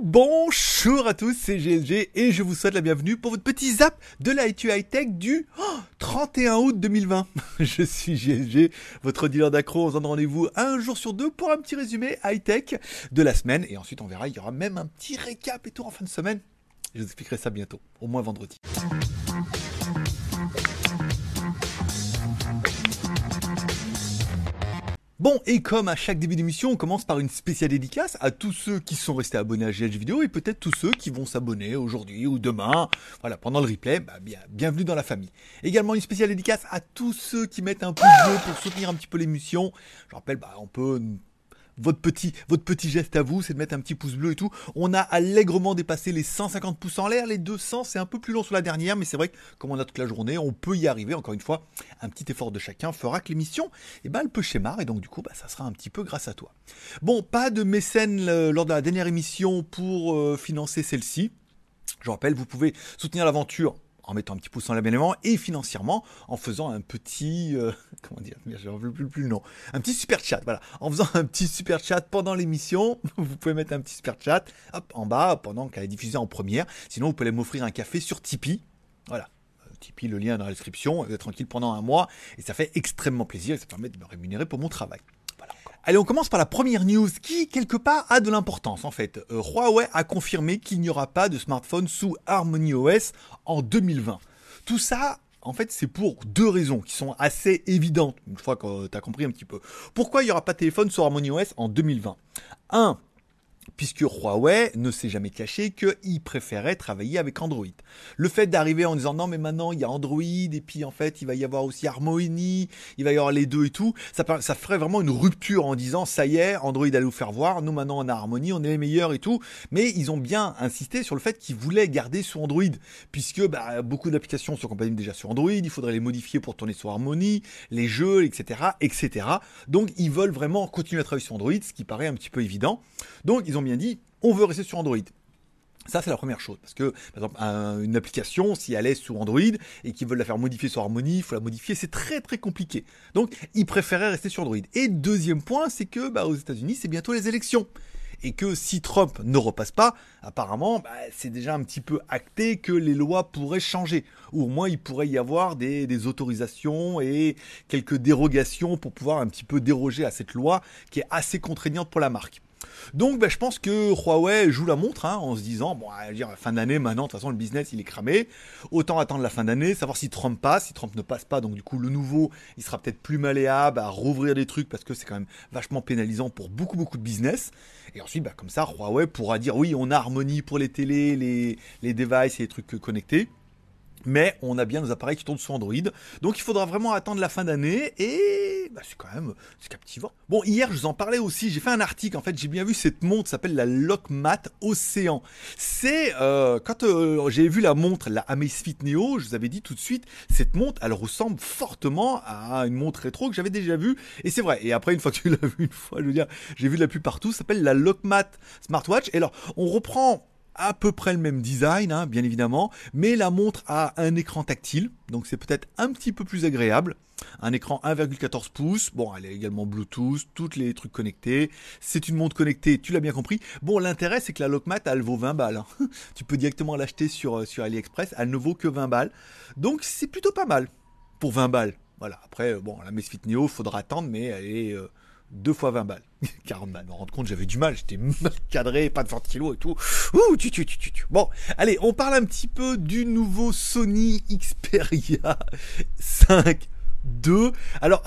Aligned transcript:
Bonjour 0.00 1.06
à 1.06 1.14
tous, 1.14 1.36
c'est 1.38 1.58
GLG 1.58 2.10
et 2.14 2.32
je 2.32 2.42
vous 2.42 2.54
souhaite 2.54 2.74
la 2.74 2.80
bienvenue 2.80 3.16
pour 3.16 3.32
votre 3.32 3.42
petit 3.42 3.72
zap 3.72 4.00
de 4.20 4.30
l'IT 4.30 4.64
High 4.64 4.88
Tech 4.88 5.08
du 5.08 5.46
31 5.98 6.56
août 6.56 6.80
2020. 6.80 7.26
Je 7.58 7.82
suis 7.82 8.14
GLG, 8.14 8.70
votre 9.02 9.28
dealer 9.28 9.50
d'accro. 9.50 9.86
On 9.86 9.88
se 9.88 9.94
donne 9.94 10.06
rendez-vous 10.06 10.48
un 10.54 10.78
jour 10.78 10.96
sur 10.96 11.12
deux 11.12 11.30
pour 11.30 11.50
un 11.50 11.56
petit 11.56 11.74
résumé 11.74 12.16
high 12.24 12.42
tech 12.42 12.80
de 13.12 13.22
la 13.22 13.34
semaine 13.34 13.66
et 13.68 13.76
ensuite 13.76 14.00
on 14.00 14.06
verra, 14.06 14.28
il 14.28 14.34
y 14.36 14.38
aura 14.38 14.52
même 14.52 14.78
un 14.78 14.86
petit 14.86 15.16
récap 15.16 15.66
et 15.66 15.72
tout 15.72 15.84
en 15.84 15.90
fin 15.90 16.04
de 16.04 16.10
semaine. 16.10 16.40
Je 16.94 17.00
vous 17.00 17.06
expliquerai 17.06 17.36
ça 17.36 17.50
bientôt, 17.50 17.80
au 18.00 18.06
moins 18.06 18.22
vendredi. 18.22 18.56
Bon, 25.20 25.40
et 25.46 25.62
comme 25.62 25.88
à 25.88 25.96
chaque 25.96 26.20
début 26.20 26.36
d'émission, 26.36 26.70
on 26.70 26.76
commence 26.76 27.04
par 27.04 27.18
une 27.18 27.28
spéciale 27.28 27.70
dédicace 27.70 28.16
à 28.20 28.30
tous 28.30 28.52
ceux 28.52 28.78
qui 28.78 28.94
sont 28.94 29.16
restés 29.16 29.36
abonnés 29.36 29.64
à 29.64 29.72
GH 29.72 29.98
Vidéo 29.98 30.22
et 30.22 30.28
peut-être 30.28 30.60
tous 30.60 30.70
ceux 30.78 30.92
qui 30.92 31.10
vont 31.10 31.26
s'abonner 31.26 31.74
aujourd'hui 31.74 32.28
ou 32.28 32.38
demain, 32.38 32.88
voilà, 33.20 33.36
pendant 33.36 33.58
le 33.60 33.66
replay, 33.66 33.98
bah, 33.98 34.20
bien, 34.22 34.38
bienvenue 34.48 34.84
dans 34.84 34.94
la 34.94 35.02
famille. 35.02 35.32
Également 35.64 35.96
une 35.96 36.00
spéciale 36.00 36.28
dédicace 36.28 36.66
à 36.70 36.78
tous 36.78 37.14
ceux 37.14 37.46
qui 37.46 37.62
mettent 37.62 37.82
un 37.82 37.92
pouce 37.92 38.06
bleu 38.26 38.36
pour 38.46 38.62
soutenir 38.62 38.90
un 38.90 38.94
petit 38.94 39.08
peu 39.08 39.18
l'émission. 39.18 39.72
Je 40.08 40.14
rappelle, 40.14 40.36
bah, 40.36 40.54
on 40.60 40.68
peut 40.68 41.02
votre 41.80 42.00
petit, 42.00 42.32
votre 42.48 42.64
petit 42.64 42.90
geste 42.90 43.16
à 43.16 43.22
vous, 43.22 43.42
c'est 43.42 43.54
de 43.54 43.58
mettre 43.58 43.74
un 43.74 43.80
petit 43.80 43.94
pouce 43.94 44.14
bleu 44.14 44.32
et 44.32 44.36
tout. 44.36 44.50
On 44.74 44.94
a 44.94 45.00
allègrement 45.00 45.74
dépassé 45.74 46.12
les 46.12 46.22
150 46.22 46.78
pouces 46.78 46.98
en 46.98 47.08
l'air, 47.08 47.26
les 47.26 47.38
200, 47.38 47.84
c'est 47.84 47.98
un 47.98 48.06
peu 48.06 48.20
plus 48.20 48.32
long 48.32 48.42
sur 48.42 48.54
la 48.54 48.62
dernière, 48.62 48.96
mais 48.96 49.04
c'est 49.04 49.16
vrai 49.16 49.28
que 49.28 49.36
comme 49.58 49.70
on 49.70 49.78
a 49.78 49.84
toute 49.84 49.98
la 49.98 50.06
journée, 50.06 50.38
on 50.38 50.52
peut 50.52 50.76
y 50.76 50.88
arriver. 50.88 51.14
Encore 51.14 51.34
une 51.34 51.40
fois, 51.40 51.66
un 52.00 52.08
petit 52.08 52.30
effort 52.30 52.50
de 52.50 52.58
chacun 52.58 52.92
fera 52.92 53.20
que 53.20 53.28
l'émission, 53.28 53.70
eh 54.04 54.08
ben, 54.08 54.20
elle 54.22 54.30
peut 54.30 54.42
schémar, 54.42 54.80
et 54.80 54.84
donc 54.84 55.00
du 55.00 55.08
coup, 55.08 55.22
bah, 55.22 55.32
ça 55.34 55.48
sera 55.48 55.64
un 55.64 55.72
petit 55.72 55.90
peu 55.90 56.02
grâce 56.02 56.28
à 56.28 56.34
toi. 56.34 56.54
Bon, 57.02 57.22
pas 57.22 57.50
de 57.50 57.62
mécène 57.62 58.28
euh, 58.28 58.52
lors 58.52 58.64
de 58.64 58.72
la 58.72 58.82
dernière 58.82 59.06
émission 59.06 59.62
pour 59.62 60.14
euh, 60.14 60.36
financer 60.36 60.82
celle-ci. 60.82 61.32
Je 62.00 62.10
rappelle, 62.10 62.34
vous 62.34 62.46
pouvez 62.46 62.74
soutenir 62.96 63.24
l'aventure 63.24 63.74
en 64.08 64.14
mettant 64.14 64.34
un 64.34 64.38
petit 64.38 64.48
pouce 64.48 64.68
en 64.70 64.74
l'abonnement 64.74 65.14
et 65.22 65.36
financièrement 65.36 66.04
en 66.26 66.36
faisant 66.36 66.70
un 66.70 66.80
petit 66.80 67.54
euh, 67.54 67.70
comment 68.02 68.20
dire 68.20 68.36
je 68.46 68.68
ne 68.68 68.90
plus, 68.90 69.06
plus 69.06 69.22
le 69.22 69.28
nom. 69.28 69.42
Un 69.72 69.80
petit 69.80 69.94
super 69.94 70.18
chat 70.18 70.40
voilà. 70.42 70.60
En 70.80 70.90
faisant 70.90 71.08
un 71.14 71.24
petit 71.24 71.46
super 71.46 71.78
chat 71.78 72.00
pendant 72.00 72.34
l'émission 72.34 72.98
vous 73.16 73.36
pouvez 73.36 73.54
mettre 73.54 73.74
un 73.74 73.80
petit 73.80 73.94
super 73.94 74.16
chat 74.18 74.44
hop 74.72 74.90
en 74.94 75.06
bas 75.06 75.36
pendant 75.36 75.68
qu'elle 75.68 75.84
est 75.84 75.88
diffusée 75.88 76.16
en 76.16 76.26
première. 76.26 76.66
Sinon 76.88 77.08
vous 77.08 77.12
pouvez 77.12 77.30
m'offrir 77.30 77.62
un 77.62 77.70
café 77.70 78.00
sur 78.00 78.22
Tipeee. 78.22 78.62
Voilà. 79.08 79.28
Euh, 79.66 79.74
Tipeee, 79.78 80.08
le 80.08 80.18
lien 80.18 80.38
dans 80.38 80.44
la 80.44 80.52
description, 80.52 81.04
vous 81.04 81.12
êtes 81.12 81.20
tranquille 81.20 81.46
pendant 81.46 81.74
un 81.74 81.82
mois. 81.82 82.08
Et 82.38 82.42
ça 82.42 82.54
fait 82.54 82.70
extrêmement 82.74 83.26
plaisir 83.26 83.54
et 83.54 83.58
ça 83.58 83.66
permet 83.66 83.90
de 83.90 83.98
me 83.98 84.06
rémunérer 84.06 84.46
pour 84.46 84.58
mon 84.58 84.70
travail. 84.70 85.00
Allez, 85.88 85.96
on 85.96 86.04
commence 86.04 86.28
par 86.28 86.36
la 86.36 86.44
première 86.44 86.84
news 86.84 87.08
qui, 87.22 87.48
quelque 87.48 87.78
part, 87.78 88.04
a 88.10 88.20
de 88.20 88.30
l'importance 88.30 88.84
en 88.84 88.90
fait. 88.90 89.24
Euh, 89.30 89.40
Huawei 89.40 89.88
a 89.94 90.04
confirmé 90.04 90.58
qu'il 90.58 90.82
n'y 90.82 90.90
aura 90.90 91.06
pas 91.06 91.30
de 91.30 91.38
smartphone 91.38 91.88
sous 91.88 92.14
Harmony 92.26 92.74
OS 92.74 93.12
en 93.46 93.62
2020. 93.62 94.18
Tout 94.66 94.78
ça, 94.78 95.18
en 95.40 95.54
fait, 95.54 95.72
c'est 95.72 95.86
pour 95.86 96.16
deux 96.26 96.46
raisons 96.46 96.80
qui 96.80 96.94
sont 96.94 97.16
assez 97.18 97.62
évidentes, 97.66 98.16
une 98.26 98.36
fois 98.36 98.56
que 98.56 98.86
tu 98.86 98.98
as 98.98 99.00
compris 99.00 99.24
un 99.24 99.30
petit 99.30 99.46
peu. 99.46 99.60
Pourquoi 99.94 100.22
il 100.22 100.26
n'y 100.26 100.30
aura 100.30 100.44
pas 100.44 100.52
de 100.52 100.58
téléphone 100.58 100.90
sur 100.90 101.04
Harmony 101.04 101.30
OS 101.30 101.54
en 101.56 101.70
2020 101.70 102.16
Un, 102.68 102.98
puisque 103.76 104.00
Huawei 104.00 104.70
ne 104.76 104.90
s'est 104.90 105.08
jamais 105.08 105.30
caché 105.30 105.70
qu'il 105.70 106.20
préférait 106.20 106.76
travailler 106.76 107.18
avec 107.18 107.40
Android. 107.40 107.66
Le 108.16 108.28
fait 108.28 108.46
d'arriver 108.46 108.84
en 108.84 108.96
disant 108.96 109.14
non 109.14 109.26
mais 109.26 109.38
maintenant 109.38 109.72
il 109.72 109.80
y 109.80 109.84
a 109.84 109.90
Android 109.90 110.22
et 110.22 110.62
puis 110.64 110.84
en 110.84 110.90
fait 110.90 111.22
il 111.22 111.26
va 111.26 111.34
y 111.34 111.44
avoir 111.44 111.64
aussi 111.64 111.86
Harmony, 111.86 112.68
il 112.96 113.04
va 113.04 113.12
y 113.12 113.16
avoir 113.16 113.32
les 113.32 113.46
deux 113.46 113.66
et 113.66 113.70
tout, 113.70 113.94
ça, 114.12 114.54
ferait 114.54 114.78
vraiment 114.78 115.00
une 115.00 115.10
rupture 115.10 115.66
en 115.66 115.74
disant 115.74 116.04
ça 116.04 116.26
y 116.26 116.36
est, 116.36 116.56
Android 116.56 116.86
allait 116.86 117.00
vous 117.00 117.10
faire 117.10 117.32
voir, 117.32 117.62
nous 117.62 117.72
maintenant 117.72 117.98
on 117.98 118.08
a 118.08 118.12
Harmony, 118.12 118.52
on 118.52 118.62
est 118.62 118.68
les 118.68 118.78
meilleurs 118.78 119.12
et 119.12 119.18
tout, 119.18 119.40
mais 119.70 119.90
ils 119.90 120.10
ont 120.10 120.16
bien 120.16 120.54
insisté 120.58 121.02
sur 121.02 121.14
le 121.14 121.20
fait 121.20 121.38
qu'ils 121.38 121.56
voulaient 121.56 121.88
garder 121.88 122.22
sur 122.22 122.42
Android, 122.42 122.62
puisque 123.12 123.46
bah, 123.46 123.82
beaucoup 123.82 124.10
d'applications 124.10 124.56
sont 124.56 124.68
compatibles 124.68 124.96
déjà 124.96 125.14
sur 125.14 125.30
Android, 125.30 125.50
il 125.50 125.70
faudrait 125.70 125.92
les 125.92 126.00
modifier 126.00 126.40
pour 126.40 126.56
tourner 126.56 126.72
sur 126.72 126.90
Harmony, 126.90 127.42
les 127.70 127.86
jeux, 127.86 128.24
etc., 128.24 128.60
etc. 128.80 129.26
Donc 129.66 129.90
ils 129.96 130.10
veulent 130.10 130.30
vraiment 130.30 130.66
continuer 130.66 131.00
à 131.00 131.04
travailler 131.04 131.24
sur 131.24 131.34
Android, 131.34 131.52
ce 131.52 131.72
qui 131.72 131.84
paraît 131.84 132.06
un 132.06 132.14
petit 132.14 132.30
peu 132.30 132.42
évident. 132.42 132.80
Donc 133.24 133.44
ils 133.46 133.57
ont 133.57 133.57
bien 133.62 133.76
dit, 133.76 133.98
on 134.22 134.32
veut 134.32 134.44
rester 134.44 134.64
sur 134.64 134.78
Android. 134.78 134.98
Ça, 135.88 136.02
c'est 136.02 136.10
la 136.10 136.18
première 136.18 136.40
chose. 136.40 136.58
Parce 136.60 136.74
que, 136.74 136.92
par 137.14 137.24
exemple, 137.24 137.84
une 137.84 137.96
application, 137.96 138.54
si 138.54 138.74
elle 138.74 138.86
est 138.86 138.94
sur 138.94 139.18
Android 139.18 139.40
et 139.84 139.92
qu'ils 139.92 140.06
veulent 140.06 140.18
la 140.18 140.24
faire 140.24 140.38
modifier 140.38 140.68
sur 140.68 140.82
Harmony, 140.82 141.18
il 141.18 141.22
faut 141.22 141.34
la 141.34 141.40
modifier, 141.40 141.74
c'est 141.74 141.90
très 141.90 142.20
très 142.20 142.36
compliqué. 142.36 142.84
Donc, 143.14 143.34
ils 143.54 143.64
préféraient 143.64 144.10
rester 144.10 144.28
sur 144.28 144.42
Android. 144.42 144.58
Et 144.74 144.88
deuxième 144.88 145.42
point, 145.42 145.70
c'est 145.70 145.86
que 145.86 146.10
bah, 146.10 146.26
aux 146.26 146.34
États-Unis, 146.34 146.74
c'est 146.74 146.88
bientôt 146.88 147.14
les 147.14 147.26
élections. 147.26 147.66
Et 148.22 148.32
que 148.32 148.54
si 148.54 148.80
Trump 148.80 149.18
ne 149.22 149.38
repasse 149.38 149.70
pas, 149.70 149.94
apparemment, 150.22 150.80
bah, 150.80 150.90
c'est 151.12 151.30
déjà 151.30 151.54
un 151.54 151.62
petit 151.62 151.80
peu 151.80 152.00
acté 152.08 152.58
que 152.58 152.72
les 152.72 152.94
lois 152.94 153.30
pourraient 153.30 153.60
changer. 153.60 154.04
Ou 154.32 154.42
au 154.42 154.48
moins, 154.48 154.68
il 154.68 154.78
pourrait 154.78 155.08
y 155.08 155.16
avoir 155.16 155.56
des, 155.56 155.86
des 155.86 156.06
autorisations 156.06 157.00
et 157.00 157.36
quelques 157.68 157.96
dérogations 157.96 158.76
pour 158.76 158.92
pouvoir 158.92 159.18
un 159.18 159.28
petit 159.28 159.44
peu 159.44 159.60
déroger 159.60 160.04
à 160.04 160.10
cette 160.10 160.34
loi 160.34 160.62
qui 160.90 161.00
est 161.00 161.06
assez 161.08 161.38
contraignante 161.38 161.88
pour 161.88 162.00
la 162.00 162.10
marque. 162.10 162.42
Donc 162.94 163.18
bah, 163.18 163.28
je 163.28 163.36
pense 163.36 163.58
que 163.58 163.92
Huawei 163.92 164.50
joue 164.50 164.66
la 164.66 164.76
montre 164.76 165.04
hein, 165.06 165.16
en 165.16 165.36
se 165.36 165.42
disant, 165.42 165.74
bon, 165.74 165.90
à 165.90 166.12
dire, 166.12 166.30
fin 166.36 166.52
d'année 166.52 166.78
maintenant, 166.78 167.04
de 167.04 167.08
toute 167.08 167.20
façon 167.20 167.30
le 167.30 167.36
business 167.36 167.72
il 167.72 167.80
est 167.80 167.84
cramé, 167.84 168.28
autant 168.70 168.98
attendre 168.98 169.22
la 169.22 169.30
fin 169.30 169.44
d'année, 169.44 169.74
savoir 169.74 169.96
si 169.96 170.10
Trump 170.10 170.40
passe, 170.40 170.66
si 170.66 170.72
Trump 170.72 170.94
ne 170.94 171.02
passe 171.02 171.24
pas, 171.24 171.40
donc 171.40 171.54
du 171.54 171.62
coup 171.62 171.78
le 171.78 171.88
nouveau 171.88 172.30
il 172.56 172.62
sera 172.62 172.78
peut-être 172.78 173.00
plus 173.00 173.18
malléable 173.18 173.78
à 173.78 173.88
rouvrir 173.88 174.34
des 174.34 174.46
trucs 174.46 174.68
parce 174.68 174.84
que 174.84 174.94
c'est 174.94 175.04
quand 175.04 175.14
même 175.14 175.26
vachement 175.52 175.82
pénalisant 175.82 176.30
pour 176.30 176.48
beaucoup 176.48 176.76
beaucoup 176.76 176.98
de 176.98 177.02
business. 177.02 177.50
Et 177.94 178.00
ensuite 178.00 178.22
bah, 178.22 178.32
comme 178.36 178.50
ça 178.50 178.68
Huawei 178.78 179.06
pourra 179.06 179.38
dire 179.38 179.56
oui 179.56 179.74
on 179.76 179.90
a 179.90 179.96
Harmony 179.96 180.42
pour 180.42 180.58
les 180.58 180.68
télés, 180.68 181.16
les, 181.16 181.58
les 181.82 181.94
devices 181.94 182.40
et 182.40 182.44
les 182.44 182.48
trucs 182.48 182.78
connectés 182.80 183.28
mais 184.04 184.36
on 184.42 184.58
a 184.58 184.64
bien 184.64 184.80
nos 184.80 184.90
appareils 184.90 185.16
qui 185.16 185.24
tournent 185.24 185.38
sous 185.38 185.52
Android. 185.52 185.74
Donc 186.22 186.38
il 186.38 186.42
faudra 186.42 186.66
vraiment 186.66 186.92
attendre 186.92 187.20
la 187.20 187.28
fin 187.28 187.44
d'année 187.44 187.92
et 187.98 188.47
bah, 188.72 188.82
c'est 188.84 188.96
quand 188.96 189.12
même 189.14 189.34
c'est 189.60 189.68
captivant. 189.68 190.12
Bon, 190.28 190.42
hier 190.44 190.68
je 190.70 190.78
vous 190.78 190.86
en 190.86 190.94
parlais 190.94 191.18
aussi, 191.18 191.50
j'ai 191.50 191.60
fait 191.60 191.70
un 191.70 191.80
article 191.80 192.16
en 192.16 192.22
fait, 192.22 192.36
j'ai 192.36 192.48
bien 192.48 192.64
vu 192.64 192.74
cette 192.74 193.02
montre 193.02 193.28
s'appelle 193.28 193.54
la 193.54 193.66
Lockmat 193.66 194.42
Océan. 194.60 195.22
C'est 195.56 196.14
euh, 196.20 196.58
quand 196.60 196.82
euh, 196.82 197.28
j'ai 197.30 197.48
vu 197.48 197.60
la 197.60 197.74
montre 197.74 198.10
la 198.10 198.20
Amazfit 198.22 198.76
Neo, 198.82 199.18
je 199.18 199.28
vous 199.28 199.34
avais 199.34 199.48
dit 199.48 199.62
tout 199.62 199.74
de 199.74 199.80
suite, 199.80 200.04
cette 200.30 200.54
montre 200.54 200.80
elle 200.84 200.92
ressemble 200.92 201.40
fortement 201.40 202.22
à 202.24 202.66
une 202.66 202.74
montre 202.74 203.00
rétro 203.00 203.28
que 203.28 203.34
j'avais 203.34 203.50
déjà 203.50 203.76
vue 203.76 203.96
et 204.24 204.30
c'est 204.30 204.42
vrai. 204.42 204.58
Et 204.62 204.72
après 204.72 204.94
une 204.94 205.00
fois 205.00 205.10
que 205.12 205.16
tu 205.16 205.28
l'as 205.30 205.36
vu 205.48 205.64
une 205.64 205.72
fois, 205.72 206.00
je 206.00 206.06
veux 206.06 206.12
dire, 206.12 206.26
j'ai 206.56 206.68
vu 206.68 206.76
la 206.76 206.88
plus 206.88 207.00
partout, 207.00 207.32
s'appelle 207.32 207.62
la 207.62 207.74
Lockmat 207.74 208.30
Smartwatch. 208.66 209.10
Et 209.12 209.16
alors, 209.16 209.32
on 209.56 209.66
reprend 209.66 210.26
à 210.58 210.74
peu 210.74 210.92
près 210.92 211.12
le 211.12 211.18
même 211.18 211.40
design, 211.40 211.92
hein, 211.92 212.06
bien 212.06 212.24
évidemment, 212.24 212.70
mais 212.92 213.16
la 213.16 213.30
montre 213.30 213.62
a 213.66 213.94
un 213.96 214.14
écran 214.16 214.44
tactile, 214.44 214.90
donc 215.08 215.26
c'est 215.26 215.36
peut-être 215.36 215.68
un 215.78 215.92
petit 215.92 216.12
peu 216.12 216.24
plus 216.24 216.44
agréable. 216.44 216.96
Un 217.40 217.52
écran 217.52 217.80
1,14 217.84 218.50
pouces, 218.50 218.90
bon, 218.94 219.12
elle 219.16 219.26
est 219.26 219.34
également 219.34 219.66
Bluetooth, 219.66 220.28
tous 220.34 220.50
les 220.56 220.72
trucs 220.74 220.92
connectés. 220.92 221.50
C'est 221.80 222.08
une 222.08 222.16
montre 222.16 222.36
connectée, 222.36 222.78
tu 222.78 222.92
l'as 222.92 223.00
bien 223.00 223.12
compris. 223.12 223.40
Bon, 223.62 223.78
l'intérêt, 223.78 224.20
c'est 224.20 224.32
que 224.32 224.42
la 224.42 224.48
Lockmat, 224.48 224.80
elle 224.84 225.02
vaut 225.02 225.16
20 225.16 225.34
balles. 225.34 225.56
Hein. 225.56 225.66
tu 226.14 226.24
peux 226.24 226.36
directement 226.36 226.76
l'acheter 226.76 227.08
sur, 227.08 227.38
euh, 227.38 227.44
sur 227.44 227.64
AliExpress, 227.64 228.14
elle 228.16 228.30
ne 228.30 228.36
vaut 228.36 228.54
que 228.54 228.68
20 228.68 228.88
balles. 228.88 229.10
Donc, 229.56 229.82
c'est 229.82 230.06
plutôt 230.06 230.32
pas 230.32 230.46
mal 230.46 230.68
pour 231.18 231.32
20 231.32 231.48
balles. 231.48 231.74
Voilà, 231.98 232.20
après, 232.24 232.54
bon, 232.54 232.78
la 232.84 232.92
Mesfit 232.92 233.20
Neo, 233.26 233.48
faudra 233.48 233.80
attendre, 233.80 234.08
mais 234.08 234.24
elle 234.24 234.46
est... 234.46 234.72
Euh, 234.72 234.88
deux 235.30 235.52
fois 235.52 235.70
20 235.70 235.84
balles. 235.84 236.02
40 236.46 236.70
balles. 236.70 236.86
Me 236.86 236.92
rendre 236.92 237.12
compte, 237.12 237.26
j'avais 237.26 237.46
du 237.46 237.58
mal, 237.58 237.76
j'étais 237.76 237.96
mal 237.96 238.32
cadré, 238.50 238.90
pas 238.90 239.02
de 239.02 239.08
ventilo 239.08 239.54
et 239.54 239.56
tout. 239.56 239.76
Ouh, 240.14 240.36
tu, 240.36 240.50
tu, 240.50 240.64
tu, 240.66 240.78
tu, 240.78 241.04
Bon, 241.10 241.28
allez, 241.56 241.78
on 241.80 241.92
parle 241.92 242.14
un 242.14 242.24
petit 242.24 242.48
peu 242.48 242.76
du 242.76 243.06
nouveau 243.06 243.52
Sony 243.52 244.22
Xperia 244.30 245.38
5 245.98 246.68
2. 247.04 247.52
Alors, 247.80 248.02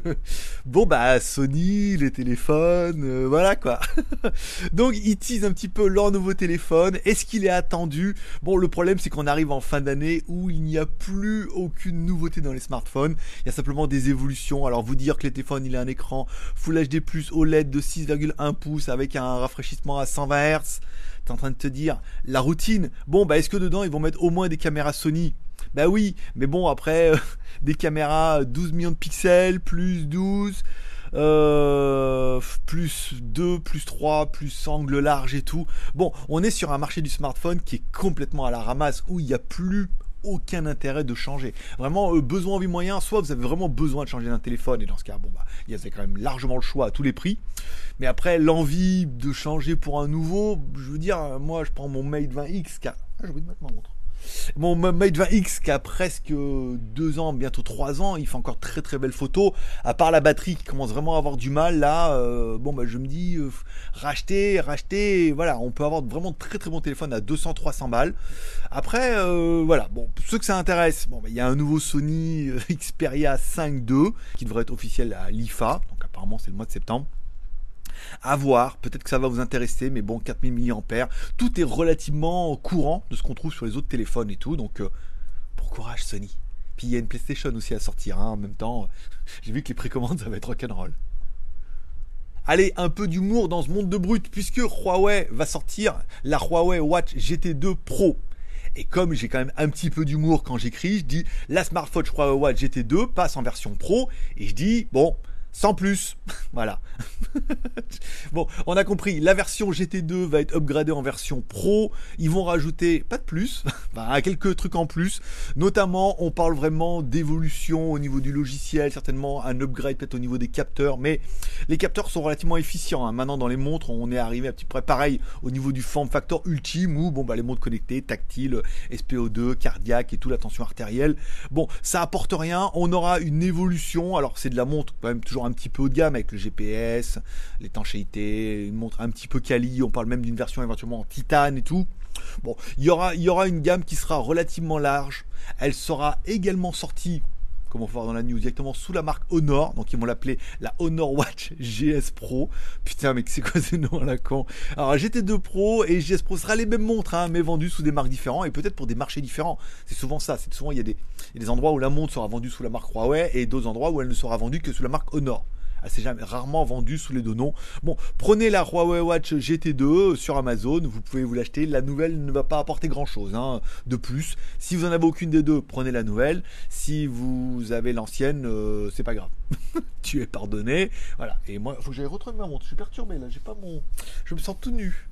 bon, 0.66 0.86
bah, 0.86 1.20
Sony, 1.20 1.96
les 1.96 2.10
téléphones, 2.10 3.02
euh, 3.04 3.26
voilà 3.28 3.56
quoi. 3.56 3.80
Donc, 4.72 4.94
ils 4.96 5.16
teasent 5.16 5.44
un 5.44 5.52
petit 5.52 5.68
peu 5.68 5.86
leur 5.88 6.10
nouveau 6.10 6.34
téléphone. 6.34 6.98
Est-ce 7.04 7.24
qu'il 7.24 7.44
est 7.44 7.50
attendu? 7.50 8.14
Bon, 8.42 8.56
le 8.56 8.68
problème, 8.68 8.98
c'est 8.98 9.10
qu'on 9.10 9.26
arrive 9.26 9.50
en 9.50 9.60
fin 9.60 9.80
d'année 9.80 10.22
où 10.28 10.50
il 10.50 10.62
n'y 10.62 10.78
a 10.78 10.86
plus 10.86 11.46
aucune 11.48 12.06
nouveauté 12.06 12.40
dans 12.40 12.52
les 12.52 12.60
smartphones. 12.60 13.16
Il 13.40 13.46
y 13.46 13.48
a 13.48 13.52
simplement 13.52 13.86
des 13.86 14.10
évolutions. 14.10 14.66
Alors, 14.66 14.82
vous 14.82 14.96
dire 14.96 15.16
que 15.16 15.24
les 15.24 15.32
téléphones, 15.32 15.66
il 15.66 15.76
a 15.76 15.80
un 15.80 15.86
écran 15.86 16.26
Full 16.54 16.86
HD+, 16.86 17.02
OLED 17.32 17.70
de 17.70 17.80
6,1 17.80 18.54
pouces 18.54 18.88
avec 18.88 19.16
un 19.16 19.36
rafraîchissement 19.36 19.98
à 19.98 20.06
120 20.06 20.58
Hz. 20.58 20.80
T'es 21.24 21.32
en 21.32 21.36
train 21.36 21.50
de 21.50 21.56
te 21.56 21.68
dire, 21.68 22.00
la 22.24 22.40
routine? 22.40 22.90
Bon, 23.06 23.26
bah, 23.26 23.38
est-ce 23.38 23.50
que 23.50 23.56
dedans, 23.56 23.84
ils 23.84 23.90
vont 23.90 24.00
mettre 24.00 24.22
au 24.22 24.30
moins 24.30 24.48
des 24.48 24.56
caméras 24.56 24.92
Sony? 24.92 25.34
Bah 25.74 25.88
oui, 25.88 26.16
mais 26.34 26.46
bon, 26.46 26.68
après, 26.68 27.10
euh, 27.12 27.16
des 27.62 27.74
caméras 27.74 28.44
12 28.44 28.72
millions 28.72 28.90
de 28.90 28.96
pixels, 28.96 29.60
plus 29.60 30.06
12, 30.06 30.62
euh, 31.14 32.40
plus 32.66 33.14
2, 33.20 33.60
plus 33.60 33.84
3, 33.84 34.32
plus 34.32 34.68
angle 34.68 34.98
large 34.98 35.34
et 35.34 35.42
tout. 35.42 35.66
Bon, 35.94 36.12
on 36.28 36.42
est 36.42 36.50
sur 36.50 36.72
un 36.72 36.78
marché 36.78 37.02
du 37.02 37.10
smartphone 37.10 37.60
qui 37.60 37.76
est 37.76 37.82
complètement 37.92 38.46
à 38.46 38.50
la 38.50 38.60
ramasse, 38.60 39.02
où 39.08 39.20
il 39.20 39.26
n'y 39.26 39.34
a 39.34 39.38
plus 39.38 39.88
aucun 40.22 40.66
intérêt 40.66 41.02
de 41.02 41.14
changer. 41.14 41.54
Vraiment, 41.78 42.14
euh, 42.14 42.20
besoin, 42.20 42.56
envie, 42.56 42.66
moyen, 42.66 43.00
soit 43.00 43.20
vous 43.20 43.32
avez 43.32 43.42
vraiment 43.42 43.68
besoin 43.68 44.04
de 44.04 44.08
changer 44.08 44.28
d'un 44.28 44.38
téléphone, 44.38 44.82
et 44.82 44.86
dans 44.86 44.98
ce 44.98 45.04
cas, 45.04 45.18
bon, 45.18 45.30
bah, 45.34 45.44
il 45.66 45.72
y 45.72 45.74
avait 45.74 45.90
quand 45.90 46.02
même 46.02 46.16
largement 46.16 46.56
le 46.56 46.62
choix 46.62 46.86
à 46.86 46.90
tous 46.90 47.02
les 47.02 47.12
prix. 47.12 47.38
Mais 47.98 48.06
après, 48.06 48.38
l'envie 48.38 49.06
de 49.06 49.32
changer 49.32 49.76
pour 49.76 50.00
un 50.00 50.08
nouveau, 50.08 50.58
je 50.74 50.90
veux 50.90 50.98
dire, 50.98 51.38
moi, 51.40 51.64
je 51.64 51.70
prends 51.70 51.88
mon 51.88 52.02
Mate 52.02 52.32
20X, 52.32 52.78
car... 52.80 52.94
Ah, 52.98 53.24
j'ai 53.24 53.30
oublié 53.30 53.44
de 53.44 53.48
mettre 53.48 53.62
ma 53.62 53.72
montre. 53.72 53.90
Mon 54.56 54.74
Mate 54.74 55.16
20X 55.16 55.60
qui 55.60 55.70
a 55.70 55.78
presque 55.78 56.32
deux 56.32 57.18
ans, 57.18 57.32
bientôt 57.32 57.62
trois 57.62 58.02
ans, 58.02 58.16
il 58.16 58.26
fait 58.26 58.36
encore 58.36 58.58
très 58.58 58.82
très 58.82 58.98
belles 58.98 59.12
photos. 59.12 59.52
À 59.84 59.94
part 59.94 60.10
la 60.10 60.20
batterie 60.20 60.56
qui 60.56 60.64
commence 60.64 60.90
vraiment 60.90 61.14
à 61.14 61.18
avoir 61.18 61.36
du 61.36 61.50
mal, 61.50 61.78
là, 61.78 62.12
euh, 62.14 62.58
bon 62.58 62.72
bah 62.72 62.84
je 62.86 62.98
me 62.98 63.06
dis 63.06 63.36
euh, 63.36 63.50
racheter, 63.92 64.60
racheter, 64.60 65.32
voilà, 65.32 65.58
on 65.58 65.70
peut 65.70 65.84
avoir 65.84 66.02
vraiment 66.02 66.32
très 66.32 66.58
très 66.58 66.70
bon 66.70 66.80
téléphone 66.80 67.12
à 67.12 67.20
200-300 67.20 67.90
balles. 67.90 68.14
Après, 68.70 69.16
euh, 69.16 69.62
voilà, 69.64 69.88
bon, 69.90 70.08
pour 70.14 70.26
ceux 70.26 70.38
que 70.38 70.44
ça 70.44 70.58
intéresse, 70.58 71.08
bon, 71.08 71.20
bah, 71.20 71.28
il 71.28 71.34
y 71.34 71.40
a 71.40 71.46
un 71.46 71.56
nouveau 71.56 71.78
Sony 71.78 72.50
Xperia 72.70 73.36
5 73.38 73.88
II 73.88 74.10
qui 74.36 74.44
devrait 74.44 74.62
être 74.62 74.72
officiel 74.72 75.14
à 75.14 75.30
l'IFA, 75.30 75.80
donc 75.90 76.04
apparemment 76.04 76.38
c'est 76.38 76.50
le 76.50 76.56
mois 76.56 76.66
de 76.66 76.72
septembre. 76.72 77.06
À 78.22 78.36
voir, 78.36 78.76
peut-être 78.78 79.02
que 79.02 79.10
ça 79.10 79.18
va 79.18 79.28
vous 79.28 79.40
intéresser, 79.40 79.90
mais 79.90 80.02
bon, 80.02 80.18
4000 80.18 80.74
mAh, 80.74 81.08
tout 81.36 81.60
est 81.60 81.64
relativement 81.64 82.56
courant 82.56 83.04
de 83.10 83.16
ce 83.16 83.22
qu'on 83.22 83.34
trouve 83.34 83.52
sur 83.52 83.66
les 83.66 83.76
autres 83.76 83.88
téléphones 83.88 84.30
et 84.30 84.36
tout, 84.36 84.56
donc 84.56 84.80
euh, 84.80 84.88
bon 85.56 85.64
courage 85.64 86.04
Sony. 86.04 86.36
Puis 86.76 86.86
il 86.86 86.92
y 86.92 86.96
a 86.96 86.98
une 86.98 87.08
PlayStation 87.08 87.54
aussi 87.54 87.74
à 87.74 87.78
sortir 87.78 88.18
hein, 88.18 88.28
en 88.28 88.36
même 88.36 88.54
temps. 88.54 88.88
J'ai 89.42 89.52
vu 89.52 89.62
que 89.62 89.68
les 89.68 89.74
précommandes 89.74 90.18
ça 90.24 90.28
va 90.28 90.36
être 90.36 90.46
rock'n'roll. 90.46 90.94
Allez, 92.46 92.72
un 92.76 92.88
peu 92.88 93.06
d'humour 93.06 93.48
dans 93.48 93.62
ce 93.62 93.70
monde 93.70 93.88
de 93.88 93.96
brut, 93.98 94.28
puisque 94.30 94.56
Huawei 94.56 95.28
va 95.30 95.46
sortir 95.46 96.00
la 96.24 96.38
Huawei 96.38 96.80
Watch 96.80 97.14
GT2 97.14 97.76
Pro. 97.76 98.18
Et 98.76 98.84
comme 98.84 99.12
j'ai 99.12 99.28
quand 99.28 99.38
même 99.38 99.52
un 99.56 99.68
petit 99.68 99.90
peu 99.90 100.04
d'humour 100.04 100.42
quand 100.42 100.56
j'écris, 100.56 100.98
je 100.98 101.04
dis 101.04 101.24
la 101.48 101.64
smartphone 101.64 102.06
Huawei 102.06 102.38
Watch 102.38 102.62
GT2 102.62 103.08
passe 103.12 103.36
en 103.36 103.42
version 103.42 103.74
Pro, 103.74 104.08
et 104.36 104.48
je 104.48 104.54
dis 104.54 104.88
bon, 104.90 105.16
sans 105.52 105.74
plus. 105.74 106.16
voilà. 106.52 106.80
bon, 108.32 108.46
on 108.66 108.76
a 108.76 108.84
compris, 108.84 109.20
la 109.20 109.34
version 109.34 109.70
GT2 109.70 110.26
va 110.26 110.40
être 110.40 110.56
upgradée 110.56 110.92
en 110.92 111.02
version 111.02 111.40
Pro. 111.40 111.92
Ils 112.18 112.30
vont 112.30 112.44
rajouter, 112.44 113.00
pas 113.00 113.18
de 113.18 113.22
plus, 113.22 113.64
quelques 114.22 114.56
trucs 114.56 114.74
en 114.74 114.86
plus. 114.86 115.20
Notamment, 115.56 116.22
on 116.22 116.30
parle 116.30 116.54
vraiment 116.54 117.02
d'évolution 117.02 117.92
au 117.92 117.98
niveau 117.98 118.20
du 118.20 118.32
logiciel, 118.32 118.92
certainement 118.92 119.44
un 119.44 119.60
upgrade 119.60 119.96
peut-être 119.96 120.14
au 120.14 120.18
niveau 120.18 120.38
des 120.38 120.48
capteurs. 120.48 120.98
Mais 120.98 121.20
les 121.68 121.76
capteurs 121.76 122.10
sont 122.10 122.22
relativement 122.22 122.56
efficients. 122.56 123.06
Hein. 123.06 123.12
Maintenant, 123.12 123.38
dans 123.38 123.48
les 123.48 123.56
montres, 123.56 123.90
on 123.90 124.10
est 124.10 124.18
arrivé 124.18 124.48
à 124.48 124.52
petit 124.52 124.64
près 124.64 124.82
pareil 124.82 125.20
au 125.42 125.50
niveau 125.50 125.72
du 125.72 125.82
form 125.82 126.08
factor 126.08 126.42
ultime 126.46 126.96
où, 126.96 127.10
bon, 127.10 127.24
bah, 127.24 127.36
les 127.36 127.42
montres 127.42 127.60
connectées, 127.60 128.02
tactiles, 128.02 128.62
SPO2, 128.92 129.54
cardiaque 129.56 130.12
et 130.12 130.18
tout, 130.18 130.30
la 130.30 130.38
tension 130.38 130.64
artérielle. 130.64 131.16
Bon, 131.50 131.68
ça 131.82 132.02
apporte 132.02 132.32
rien. 132.32 132.70
On 132.74 132.92
aura 132.92 133.20
une 133.20 133.42
évolution. 133.42 134.16
Alors, 134.16 134.38
c'est 134.38 134.50
de 134.50 134.56
la 134.56 134.64
montre 134.64 134.94
quand 135.00 135.08
même 135.08 135.20
toujours 135.20 135.39
un 135.44 135.52
petit 135.52 135.68
peu 135.68 135.82
haut 135.82 135.88
de 135.88 135.94
gamme 135.94 136.14
avec 136.14 136.32
le 136.32 136.38
GPS, 136.38 137.18
l'étanchéité, 137.60 138.66
une 138.66 138.74
montre 138.74 139.00
un 139.00 139.10
petit 139.10 139.28
peu 139.28 139.40
quali. 139.40 139.82
On 139.82 139.90
parle 139.90 140.06
même 140.06 140.22
d'une 140.22 140.36
version 140.36 140.62
éventuellement 140.62 141.00
en 141.00 141.04
titane 141.04 141.58
et 141.58 141.62
tout. 141.62 141.86
Bon, 142.42 142.56
il 142.78 142.84
y 142.84 142.90
aura, 142.90 143.14
il 143.14 143.22
y 143.22 143.28
aura 143.28 143.48
une 143.48 143.60
gamme 143.60 143.84
qui 143.84 143.96
sera 143.96 144.16
relativement 144.16 144.78
large. 144.78 145.24
Elle 145.58 145.74
sera 145.74 146.18
également 146.26 146.72
sortie 146.72 147.22
comme 147.70 147.82
on 147.82 147.86
peut 147.86 147.94
voir 147.94 148.04
dans 148.04 148.12
la 148.12 148.22
news, 148.22 148.38
directement 148.38 148.74
sous 148.74 148.92
la 148.92 149.00
marque 149.00 149.22
Honor. 149.30 149.72
Donc 149.74 149.92
ils 149.92 149.98
vont 149.98 150.04
l'appeler 150.04 150.38
la 150.60 150.74
Honor 150.78 151.12
Watch 151.12 151.54
GS 151.58 152.10
Pro. 152.14 152.50
Putain, 152.84 153.14
mais 153.14 153.24
c'est 153.26 153.40
quoi 153.40 153.60
ce 153.60 153.76
nom 153.76 154.00
à 154.00 154.04
la 154.04 154.18
con? 154.18 154.44
Alors 154.76 154.94
GT2 154.96 155.38
Pro 155.38 155.84
et 155.84 156.00
GS 156.00 156.22
Pro 156.22 156.36
sera 156.36 156.56
les 156.56 156.66
mêmes 156.66 156.82
montres, 156.82 157.14
hein, 157.14 157.28
mais 157.28 157.40
vendues 157.40 157.70
sous 157.70 157.82
des 157.82 157.92
marques 157.92 158.08
différentes 158.08 158.46
et 158.46 158.50
peut-être 158.50 158.76
pour 158.76 158.86
des 158.86 158.94
marchés 158.94 159.22
différents. 159.22 159.56
C'est 159.86 159.94
souvent 159.94 160.18
ça. 160.18 160.36
C'est 160.36 160.52
souvent 160.52 160.72
il 160.72 160.78
y 160.78 160.80
a 160.80 161.38
des 161.38 161.50
endroits 161.50 161.72
où 161.72 161.78
la 161.78 161.88
montre 161.88 162.12
sera 162.12 162.26
vendue 162.26 162.50
sous 162.50 162.62
la 162.62 162.68
marque 162.68 162.92
Huawei 162.94 163.30
et 163.32 163.46
d'autres 163.46 163.68
endroits 163.68 163.90
où 163.90 164.02
elle 164.02 164.08
ne 164.08 164.14
sera 164.14 164.36
vendue 164.36 164.60
que 164.60 164.72
sous 164.72 164.82
la 164.82 164.88
marque 164.88 165.14
Honor. 165.14 165.46
Elle 165.82 165.90
s'est 165.90 166.02
jamais 166.02 166.22
rarement 166.22 166.64
vendue 166.64 166.98
sous 166.98 167.12
les 167.12 167.22
deux 167.22 167.34
noms. 167.34 167.54
Bon, 167.82 167.96
prenez 168.18 168.50
la 168.50 168.64
Huawei 168.64 169.00
Watch 169.00 169.32
GT2 169.32 170.16
sur 170.16 170.36
Amazon, 170.36 170.80
vous 170.82 171.00
pouvez 171.00 171.24
vous 171.24 171.34
l'acheter. 171.34 171.66
La 171.66 171.82
nouvelle 171.82 172.24
ne 172.24 172.32
va 172.32 172.44
pas 172.44 172.58
apporter 172.58 172.88
grand 172.88 173.06
chose 173.06 173.34
hein, 173.34 173.60
de 173.86 173.96
plus. 173.96 174.36
Si 174.58 174.76
vous 174.76 174.84
en 174.84 174.92
avez 174.92 175.04
aucune 175.04 175.30
des 175.30 175.42
deux, 175.42 175.60
prenez 175.62 175.90
la 175.90 176.02
nouvelle. 176.02 176.42
Si 176.68 177.06
vous 177.06 177.72
avez 177.72 177.92
l'ancienne, 177.92 178.46
euh, 178.46 178.90
c'est 178.94 179.02
pas 179.02 179.14
grave. 179.14 179.30
tu 180.02 180.22
es 180.22 180.26
pardonné. 180.26 180.90
Voilà. 181.16 181.38
Et 181.48 181.58
moi, 181.58 181.76
faut 181.80 181.90
que 181.90 181.96
j'aille 181.96 182.06
retrouver 182.06 182.36
ma 182.36 182.46
montre. 182.46 182.62
Je 182.62 182.68
suis 182.68 182.76
perturbé 182.76 183.18
là. 183.18 183.28
J'ai 183.28 183.40
pas 183.40 183.54
mon. 183.54 183.82
Je 184.24 184.34
me 184.34 184.40
sens 184.40 184.56
tout 184.60 184.70
nu. 184.70 185.06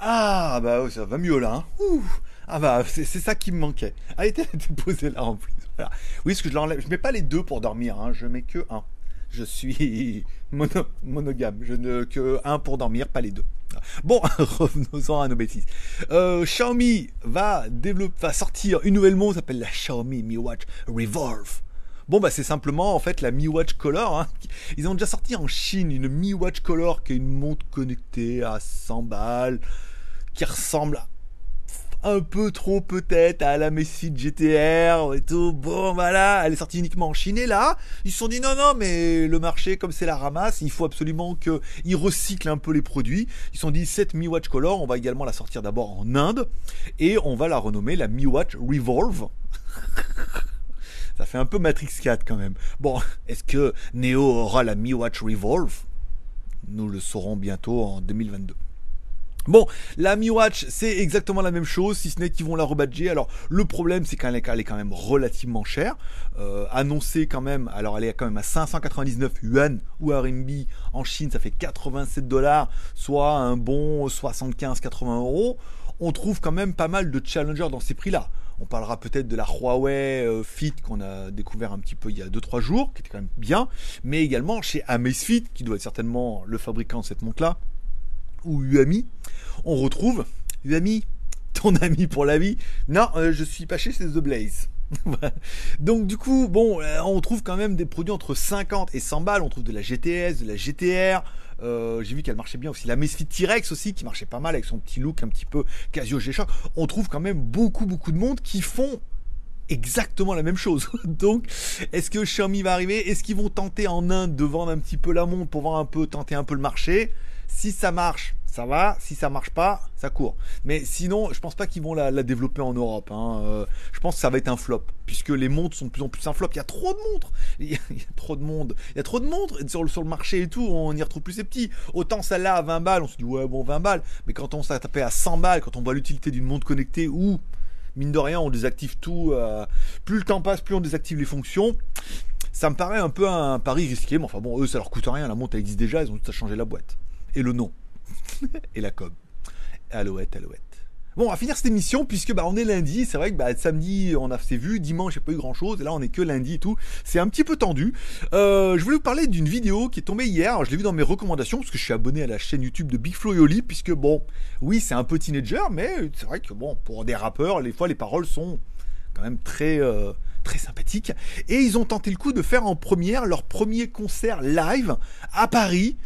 Ah 0.00 0.60
bah 0.62 0.88
ça 0.90 1.04
va 1.04 1.18
mieux 1.18 1.38
là. 1.38 1.64
Hein. 1.80 2.00
Ah 2.46 2.60
bah 2.60 2.84
c'est 2.86 3.04
ça 3.04 3.34
qui 3.34 3.50
me 3.50 3.58
manquait. 3.58 3.94
Ah, 4.16 4.30
t'es 4.30 4.46
posé 4.84 5.10
là 5.10 5.24
en 5.24 5.34
plus. 5.34 5.52
Voilà. 5.76 5.90
Oui, 6.24 6.32
parce 6.32 6.42
que 6.42 6.48
je 6.48 6.54
l'enlève. 6.54 6.80
Je 6.80 6.88
mets 6.88 6.98
pas 6.98 7.12
les 7.12 7.22
deux 7.22 7.42
pour 7.42 7.60
dormir. 7.60 8.00
Hein. 8.00 8.12
Je 8.12 8.26
mets 8.26 8.42
que 8.42 8.64
un 8.70 8.84
je 9.30 9.44
suis 9.44 10.24
monogame. 11.02 11.58
Je 11.62 11.74
ne 11.74 12.04
que 12.04 12.40
un 12.44 12.58
pour 12.58 12.78
dormir, 12.78 13.08
pas 13.08 13.20
les 13.20 13.30
deux. 13.30 13.44
Bon, 14.04 14.20
revenons-en 14.38 15.20
à 15.20 15.28
nos 15.28 15.36
bêtises. 15.36 15.66
Euh, 16.10 16.44
Xiaomi 16.44 17.10
va 17.22 17.68
développer, 17.68 18.14
va 18.20 18.32
sortir 18.32 18.80
une 18.84 18.94
nouvelle 18.94 19.16
montre, 19.16 19.36
s'appelle 19.36 19.58
la 19.58 19.70
Xiaomi 19.70 20.22
Mi 20.22 20.36
Watch 20.36 20.62
Revolve. 20.86 21.60
Bon, 22.08 22.20
bah 22.20 22.30
c'est 22.30 22.42
simplement 22.42 22.94
en 22.94 22.98
fait 22.98 23.20
la 23.20 23.30
Mi 23.30 23.48
Watch 23.48 23.74
Color. 23.74 24.20
Hein. 24.20 24.28
Ils 24.78 24.88
ont 24.88 24.94
déjà 24.94 25.06
sorti 25.06 25.36
en 25.36 25.46
Chine 25.46 25.92
une 25.92 26.08
Mi 26.08 26.32
Watch 26.32 26.60
Color 26.60 27.02
qui 27.04 27.12
est 27.12 27.16
une 27.16 27.28
montre 27.28 27.66
connectée 27.70 28.42
à 28.42 28.58
100 28.60 29.02
balles, 29.02 29.60
qui 30.32 30.46
ressemble 30.46 31.02
un 32.02 32.20
peu 32.20 32.50
trop 32.52 32.80
peut-être 32.80 33.42
à 33.42 33.58
la 33.58 33.70
Messi 33.70 34.12
GTR 34.14 35.14
et 35.14 35.20
tout. 35.20 35.52
Bon, 35.52 35.92
voilà, 35.94 36.42
elle 36.44 36.52
est 36.52 36.56
sortie 36.56 36.78
uniquement 36.78 37.08
en 37.08 37.14
Chine 37.14 37.38
et 37.38 37.46
là, 37.46 37.76
ils 38.04 38.12
se 38.12 38.18
sont 38.18 38.28
dit 38.28 38.40
non, 38.40 38.54
non, 38.56 38.74
mais 38.76 39.26
le 39.26 39.38
marché, 39.38 39.76
comme 39.76 39.92
c'est 39.92 40.06
la 40.06 40.16
ramasse, 40.16 40.60
il 40.60 40.70
faut 40.70 40.84
absolument 40.84 41.34
qu'ils 41.34 41.96
recyclent 41.96 42.48
un 42.48 42.58
peu 42.58 42.72
les 42.72 42.82
produits. 42.82 43.26
Ils 43.52 43.56
se 43.56 43.62
sont 43.62 43.70
dit 43.70 43.86
cette 43.86 44.14
Mi 44.14 44.28
Watch 44.28 44.48
Color, 44.48 44.80
on 44.80 44.86
va 44.86 44.96
également 44.96 45.24
la 45.24 45.32
sortir 45.32 45.62
d'abord 45.62 45.98
en 45.98 46.14
Inde 46.14 46.48
et 46.98 47.18
on 47.24 47.34
va 47.34 47.48
la 47.48 47.58
renommer 47.58 47.96
la 47.96 48.08
Mi 48.08 48.26
Watch 48.26 48.56
Revolve. 48.56 49.28
Ça 51.18 51.26
fait 51.26 51.38
un 51.38 51.46
peu 51.46 51.58
Matrix 51.58 51.88
4 52.00 52.24
quand 52.24 52.36
même. 52.36 52.54
Bon, 52.78 53.00
est-ce 53.26 53.42
que 53.42 53.74
Neo 53.92 54.22
aura 54.22 54.62
la 54.62 54.76
Mi 54.76 54.94
Watch 54.94 55.20
Revolve? 55.20 55.74
Nous 56.68 56.88
le 56.88 57.00
saurons 57.00 57.34
bientôt 57.34 57.82
en 57.82 58.00
2022. 58.00 58.54
Bon, 59.46 59.66
la 59.96 60.16
Mi 60.16 60.28
Watch, 60.28 60.66
c'est 60.68 60.98
exactement 60.98 61.40
la 61.40 61.50
même 61.50 61.64
chose, 61.64 61.96
si 61.96 62.10
ce 62.10 62.20
n'est 62.20 62.28
qu'ils 62.28 62.44
vont 62.44 62.56
la 62.56 62.64
rebadger. 62.64 63.08
Alors, 63.08 63.28
le 63.48 63.64
problème, 63.64 64.04
c'est 64.04 64.16
qu'elle 64.16 64.34
est 64.36 64.42
quand 64.42 64.76
même 64.76 64.92
relativement 64.92 65.64
chère. 65.64 65.96
Euh, 66.38 66.66
annoncée 66.70 67.26
quand 67.26 67.40
même, 67.40 67.68
alors 67.74 67.98
elle 67.98 68.04
est 68.04 68.12
quand 68.12 68.26
même 68.26 68.36
à 68.36 68.42
599 68.42 69.32
yuan 69.42 69.80
ou 70.00 70.12
RMB 70.12 70.50
en 70.92 71.02
Chine, 71.02 71.30
ça 71.30 71.40
fait 71.40 71.50
87 71.50 72.28
dollars, 72.28 72.70
soit 72.94 73.32
un 73.32 73.56
bon 73.56 74.06
75-80 74.06 75.16
euros. 75.16 75.58
On 75.98 76.12
trouve 76.12 76.40
quand 76.40 76.52
même 76.52 76.74
pas 76.74 76.86
mal 76.86 77.10
de 77.10 77.20
challengers 77.24 77.70
dans 77.70 77.80
ces 77.80 77.94
prix-là. 77.94 78.28
On 78.60 78.66
parlera 78.66 79.00
peut-être 79.00 79.26
de 79.26 79.36
la 79.36 79.44
Huawei 79.44 80.26
euh, 80.26 80.42
Fit 80.42 80.72
qu'on 80.72 81.00
a 81.00 81.30
découvert 81.30 81.72
un 81.72 81.78
petit 81.78 81.94
peu 81.94 82.10
il 82.10 82.18
y 82.18 82.22
a 82.22 82.26
2-3 82.26 82.60
jours, 82.60 82.92
qui 82.92 83.00
était 83.00 83.10
quand 83.10 83.18
même 83.18 83.28
bien, 83.36 83.68
mais 84.04 84.22
également 84.22 84.62
chez 84.62 84.82
Amazfit, 84.86 85.44
qui 85.54 85.64
doit 85.64 85.76
être 85.76 85.82
certainement 85.82 86.42
le 86.46 86.58
fabricant 86.58 87.00
de 87.00 87.04
cette 87.04 87.22
montre-là 87.22 87.58
ou 88.44 88.62
Uami, 88.62 89.06
on 89.64 89.76
retrouve 89.76 90.24
Uami, 90.64 91.04
ton 91.54 91.74
ami 91.76 92.06
pour 92.06 92.24
la 92.24 92.38
vie. 92.38 92.58
Non, 92.88 93.08
euh, 93.16 93.32
je 93.32 93.44
suis 93.44 93.66
pas 93.66 93.78
chez 93.78 93.92
The 93.92 94.18
Blaze. 94.18 94.68
Donc 95.80 96.06
du 96.06 96.16
coup, 96.16 96.48
bon, 96.48 96.80
euh, 96.80 97.00
on 97.04 97.20
trouve 97.20 97.42
quand 97.42 97.56
même 97.56 97.76
des 97.76 97.86
produits 97.86 98.12
entre 98.12 98.34
50 98.34 98.94
et 98.94 99.00
100 99.00 99.20
balles. 99.22 99.42
On 99.42 99.48
trouve 99.48 99.64
de 99.64 99.72
la 99.72 99.82
GTS, 99.82 100.42
de 100.42 100.46
la 100.46 100.56
GTR. 100.56 101.22
Euh, 101.60 102.02
j'ai 102.04 102.14
vu 102.14 102.22
qu'elle 102.22 102.36
marchait 102.36 102.58
bien 102.58 102.70
aussi. 102.70 102.86
La 102.86 102.96
Mesfit 102.96 103.26
T-Rex 103.26 103.72
aussi, 103.72 103.92
qui 103.92 104.04
marchait 104.04 104.26
pas 104.26 104.40
mal 104.40 104.54
avec 104.54 104.64
son 104.64 104.78
petit 104.78 105.00
look 105.00 105.22
un 105.22 105.28
petit 105.28 105.44
peu 105.44 105.64
Casio 105.92 106.20
g 106.20 106.32
On 106.76 106.86
trouve 106.86 107.08
quand 107.08 107.20
même 107.20 107.40
beaucoup, 107.40 107.86
beaucoup 107.86 108.12
de 108.12 108.18
monde 108.18 108.40
qui 108.40 108.62
font 108.62 109.00
exactement 109.68 110.34
la 110.34 110.42
même 110.42 110.56
chose. 110.56 110.88
Donc, 111.04 111.46
est-ce 111.92 112.10
que 112.10 112.24
Xiaomi 112.24 112.62
va 112.62 112.72
arriver? 112.72 113.10
Est-ce 113.10 113.22
qu'ils 113.22 113.36
vont 113.36 113.50
tenter 113.50 113.88
en 113.88 114.08
Inde 114.10 114.36
de 114.36 114.44
vendre 114.44 114.70
un 114.70 114.78
petit 114.78 114.96
peu 114.96 115.12
la 115.12 115.26
montre 115.26 115.50
pour 115.50 115.62
voir 115.62 115.78
un 115.78 115.84
peu, 115.84 116.06
tenter 116.06 116.34
un 116.34 116.44
peu 116.44 116.54
le 116.54 116.60
marché? 116.60 117.12
Si 117.48 117.72
ça 117.72 117.90
marche, 117.90 118.36
ça 118.46 118.66
va. 118.66 118.96
Si 119.00 119.14
ça 119.14 119.30
marche 119.30 119.50
pas, 119.50 119.82
ça 119.96 120.10
court. 120.10 120.36
Mais 120.64 120.84
sinon, 120.84 121.32
je 121.32 121.40
pense 121.40 121.54
pas 121.54 121.66
qu'ils 121.66 121.82
vont 121.82 121.94
la, 121.94 122.10
développer 122.22 122.62
en 122.62 122.72
Europe. 122.72 123.10
Hein. 123.10 123.40
Euh, 123.42 123.66
je 123.92 124.00
pense 124.00 124.16
que 124.16 124.20
ça 124.20 124.30
va 124.30 124.38
être 124.38 124.48
un 124.48 124.56
flop, 124.56 124.84
puisque 125.06 125.30
les 125.30 125.48
montres 125.48 125.76
sont 125.76 125.86
de 125.86 125.90
plus 125.90 126.02
en 126.02 126.08
plus 126.08 126.26
un 126.26 126.32
flop. 126.32 126.48
Il 126.52 126.56
y 126.56 126.60
a 126.60 126.64
trop 126.64 126.92
de 126.92 126.98
montres. 127.12 127.32
Il 127.60 127.70
y 127.70 127.74
a, 127.74 127.78
trop 128.16 128.36
de 128.36 128.42
monde. 128.42 128.74
Il 128.94 128.96
y 128.96 129.00
a 129.00 129.02
trop 129.02 129.20
de 129.20 129.26
montres 129.26 129.58
sur, 129.68 129.88
sur 129.88 130.02
le 130.02 130.08
marché 130.08 130.42
et 130.42 130.48
tout. 130.48 130.66
On 130.66 130.94
y 130.96 131.02
retrouve 131.02 131.22
plus 131.22 131.34
ces 131.34 131.44
petits. 131.44 131.70
Autant 131.94 132.22
celle-là 132.22 132.56
à 132.56 132.62
20 132.62 132.80
balles, 132.80 133.02
on 133.02 133.08
se 133.08 133.16
dit 133.16 133.24
ouais 133.24 133.46
bon 133.46 133.62
20 133.62 133.80
balles. 133.80 134.02
Mais 134.26 134.32
quand 134.32 134.54
on 134.54 134.62
s'est 134.62 134.78
tapé 134.78 135.02
à 135.02 135.10
100 135.10 135.38
balles, 135.38 135.60
quand 135.60 135.76
on 135.76 135.82
voit 135.82 135.94
l'utilité 135.94 136.30
d'une 136.30 136.44
montre 136.44 136.66
connectée 136.66 137.08
ou 137.08 137.38
mine 137.96 138.12
de 138.12 138.18
rien 138.18 138.40
on 138.40 138.50
désactive 138.50 138.96
tout. 138.98 139.32
Euh, 139.32 139.66
plus 140.04 140.18
le 140.18 140.24
temps 140.24 140.42
passe, 140.42 140.60
plus 140.60 140.74
on 140.74 140.80
désactive 140.80 141.18
les 141.18 141.24
fonctions 141.24 141.76
ça 142.50 142.70
me 142.70 142.74
paraît 142.74 142.98
un 142.98 143.10
peu 143.10 143.28
un 143.28 143.60
pari 143.60 143.86
risqué, 143.86 144.18
mais 144.18 144.24
enfin 144.24 144.40
bon, 144.40 144.60
eux, 144.60 144.66
ça 144.66 144.78
leur 144.78 144.90
coûte 144.90 145.06
rien, 145.06 145.28
la 145.28 145.36
montre 145.36 145.56
existe 145.56 145.78
déjà, 145.78 146.02
ils 146.02 146.10
ont 146.10 146.18
tout 146.18 146.28
à 146.28 146.32
changer 146.32 146.56
la 146.56 146.64
boîte 146.64 146.98
et 147.38 147.42
le 147.42 147.52
nom. 147.52 147.72
et 148.74 148.80
la 148.80 148.90
com. 148.90 149.12
Alouette, 149.90 150.34
alouette. 150.36 150.62
Bon, 151.16 151.26
on 151.26 151.30
va 151.30 151.36
finir 151.36 151.56
cette 151.56 151.66
émission 151.66 152.04
puisque 152.04 152.32
bah, 152.32 152.44
on 152.46 152.56
est 152.56 152.64
lundi. 152.64 153.04
C'est 153.04 153.16
vrai 153.16 153.30
que 153.30 153.36
bah, 153.36 153.54
samedi, 153.56 154.14
on 154.18 154.30
a 154.30 154.38
fait 154.38 154.56
vu. 154.56 154.80
Dimanche, 154.80 155.14
j'ai 155.14 155.20
pas 155.20 155.32
eu 155.32 155.36
grand 155.36 155.54
chose. 155.54 155.80
Et 155.80 155.84
là, 155.84 155.92
on 155.92 156.00
est 156.00 156.08
que 156.08 156.22
lundi 156.22 156.54
et 156.54 156.58
tout. 156.58 156.76
C'est 157.04 157.18
un 157.18 157.28
petit 157.28 157.44
peu 157.44 157.56
tendu. 157.56 157.94
Euh, 158.32 158.76
je 158.76 158.84
voulais 158.84 158.96
vous 158.96 159.02
parler 159.02 159.26
d'une 159.26 159.48
vidéo 159.48 159.88
qui 159.88 160.00
est 160.00 160.02
tombée 160.02 160.26
hier. 160.26 160.64
je 160.64 160.70
l'ai 160.70 160.76
vu 160.76 160.82
dans 160.82 160.92
mes 160.92 161.02
recommandations 161.02 161.58
parce 161.58 161.70
que 161.70 161.78
je 161.78 161.82
suis 161.82 161.92
abonné 161.92 162.22
à 162.22 162.26
la 162.26 162.38
chaîne 162.38 162.62
YouTube 162.62 162.90
de 162.90 162.96
Big 162.96 163.14
Flo 163.14 163.34
et. 163.34 163.62
Puisque 163.62 163.92
bon, 163.92 164.22
oui, 164.60 164.80
c'est 164.80 164.94
un 164.94 165.04
peu 165.04 165.18
teenager, 165.18 165.62
mais 165.70 166.10
c'est 166.14 166.26
vrai 166.26 166.40
que 166.40 166.52
bon, 166.52 166.76
pour 166.84 167.04
des 167.04 167.14
rappeurs, 167.14 167.60
les 167.60 167.72
fois, 167.72 167.88
les 167.88 167.94
paroles 167.94 168.26
sont 168.26 168.58
quand 169.14 169.22
même 169.22 169.38
très. 169.38 169.78
Euh, 169.78 170.12
très 170.44 170.58
sympathiques. 170.58 171.12
Et 171.48 171.56
ils 171.56 171.76
ont 171.76 171.84
tenté 171.84 172.10
le 172.10 172.16
coup 172.16 172.32
de 172.32 172.42
faire 172.42 172.64
en 172.64 172.74
première 172.74 173.26
leur 173.26 173.42
premier 173.42 173.88
concert 173.88 174.40
live 174.40 174.96
à 175.32 175.46
Paris. 175.46 175.96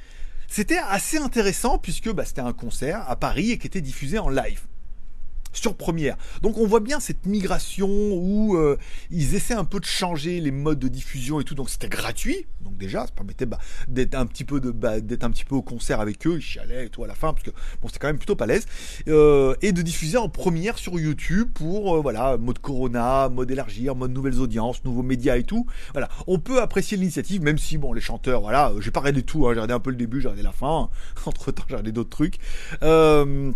C'était 0.55 0.77
assez 0.77 1.17
intéressant 1.17 1.79
puisque 1.79 2.13
bah, 2.13 2.27
c'était 2.27 2.43
un 2.43 2.53
concert 2.53 3.09
à 3.09 3.17
Paris 3.17 3.53
et 3.53 3.59
qui 3.59 3.67
était 3.67 3.81
diffusé 3.81 4.19
en 4.19 4.29
live 4.29 4.61
sur 5.53 5.77
première. 5.77 6.17
Donc 6.43 6.59
on 6.59 6.67
voit 6.67 6.81
bien 6.81 7.01
cette 7.01 7.27
migration 7.27 7.89
où 7.89 8.57
euh, 8.57 8.77
ils 9.11 9.35
essaient 9.35 9.55
un 9.55 9.65
peu 9.65 9.81
de 9.81 9.85
changer 9.85 10.41
les 10.41 10.51
modes 10.51 10.79
de 10.79 10.89
diffusion 10.89 11.41
et 11.41 11.45
tout. 11.45 11.55
Donc 11.55 11.71
c'était 11.71 11.89
gratuit. 11.89 12.47
Donc 12.61 12.77
déjà, 12.77 13.07
ça 13.07 13.13
permettait 13.15 13.47
bah, 13.47 13.59
d'être 13.89 14.15
un 14.15 14.27
petit 14.27 14.45
peu 14.45 14.61
de 14.61 14.71
bah, 14.71 15.01
d'être 15.01 15.25
un 15.25 15.31
petit 15.31 15.45
peu 15.45 15.55
au 15.55 15.63
concert 15.63 16.01
avec 16.01 16.27
eux. 16.27 16.37
Ils 16.37 16.43
chialaient 16.43 16.87
et 16.87 16.89
tout 16.89 17.05
à 17.05 17.07
la 17.07 17.15
fin 17.15 17.33
parce 17.33 17.45
que 17.45 17.51
bon 17.81 17.89
c'était 17.89 17.99
quand 17.99 18.07
même 18.09 18.19
plutôt 18.19 18.37
pas 18.37 18.47
l'aise. 18.47 18.67
Euh, 19.09 19.55
et 19.63 19.73
de 19.73 19.83
diffuser 19.83 20.19
en 20.19 20.29
première 20.29 20.79
sur 20.79 20.99
YouTube 20.99 21.51
pour 21.53 21.97
euh, 21.97 22.01
voilà 22.01 22.37
mode 22.39 22.59
Corona, 22.59 23.29
mode 23.29 23.51
élargir, 23.51 23.95
mode 23.95 24.13
nouvelles 24.13 24.41
audiences, 24.41 24.85
nouveaux 24.85 25.03
médias 25.03 25.37
et 25.37 25.45
tout. 25.45 25.67
Voilà, 25.93 26.09
on 26.27 26.39
peut 26.39 26.61
apprécier 26.61 26.97
l'initiative 26.97 27.43
même 27.43 27.59
si 27.59 27.79
bon 27.79 27.93
les 27.93 28.01
chanteurs 28.01 28.41
voilà, 28.41 28.73
j'ai 28.81 28.91
pas 28.91 29.01
regardé 29.01 29.23
tout. 29.23 29.47
Hein, 29.47 29.55
j'ai 29.55 29.61
regardé 29.61 29.75
un 29.75 29.81
peu 29.81 29.91
le 29.91 29.97
début, 29.97 30.21
j'ai 30.21 30.29
regardé 30.29 30.43
la 30.43 30.53
fin. 30.53 30.91
Entre 31.27 31.53
temps 31.53 31.65
j'ai 31.69 31.75
regardé 31.75 31.93
d'autres 31.93 32.11
trucs. 32.11 32.39
Euh, 32.83 33.53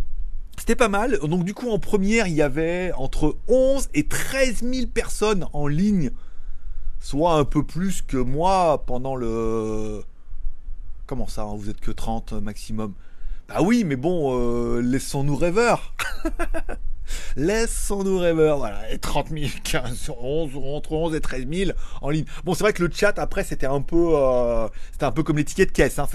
c'était 0.58 0.76
pas 0.76 0.88
mal. 0.88 1.18
Donc 1.20 1.44
du 1.44 1.54
coup, 1.54 1.70
en 1.70 1.78
première, 1.78 2.26
il 2.26 2.34
y 2.34 2.42
avait 2.42 2.92
entre 2.96 3.36
11 3.48 3.88
et 3.94 4.06
13 4.06 4.62
000 4.62 4.86
personnes 4.88 5.46
en 5.52 5.66
ligne. 5.66 6.10
Soit 7.00 7.34
un 7.34 7.44
peu 7.44 7.62
plus 7.62 8.02
que 8.02 8.16
moi 8.16 8.84
pendant 8.86 9.16
le... 9.16 10.02
Comment 11.06 11.28
ça, 11.28 11.44
vous 11.44 11.70
êtes 11.70 11.80
que 11.80 11.92
30 11.92 12.32
maximum 12.32 12.94
Bah 13.48 13.62
oui, 13.62 13.84
mais 13.84 13.96
bon, 13.96 14.36
euh, 14.36 14.80
laissons-nous 14.80 15.36
rêveurs. 15.36 15.94
Laissons-nous 17.36 18.18
rêveurs. 18.18 18.58
Voilà, 18.58 18.90
et 18.90 18.98
30 18.98 19.28
000, 19.30 19.50
15, 19.64 20.10
11, 20.18 20.50
entre 20.56 20.92
11 20.92 21.14
et 21.14 21.20
13 21.20 21.46
000 21.50 21.70
en 22.02 22.10
ligne. 22.10 22.24
Bon, 22.44 22.54
c'est 22.54 22.64
vrai 22.64 22.72
que 22.72 22.82
le 22.82 22.90
chat 22.92 23.18
après 23.18 23.44
c'était 23.44 23.66
un 23.66 23.80
peu, 23.80 24.10
euh, 24.14 24.68
comme 25.24 25.36
les 25.36 25.44
tickets 25.44 25.68
de 25.68 25.72
caisse, 25.72 25.98
hein, 25.98 26.08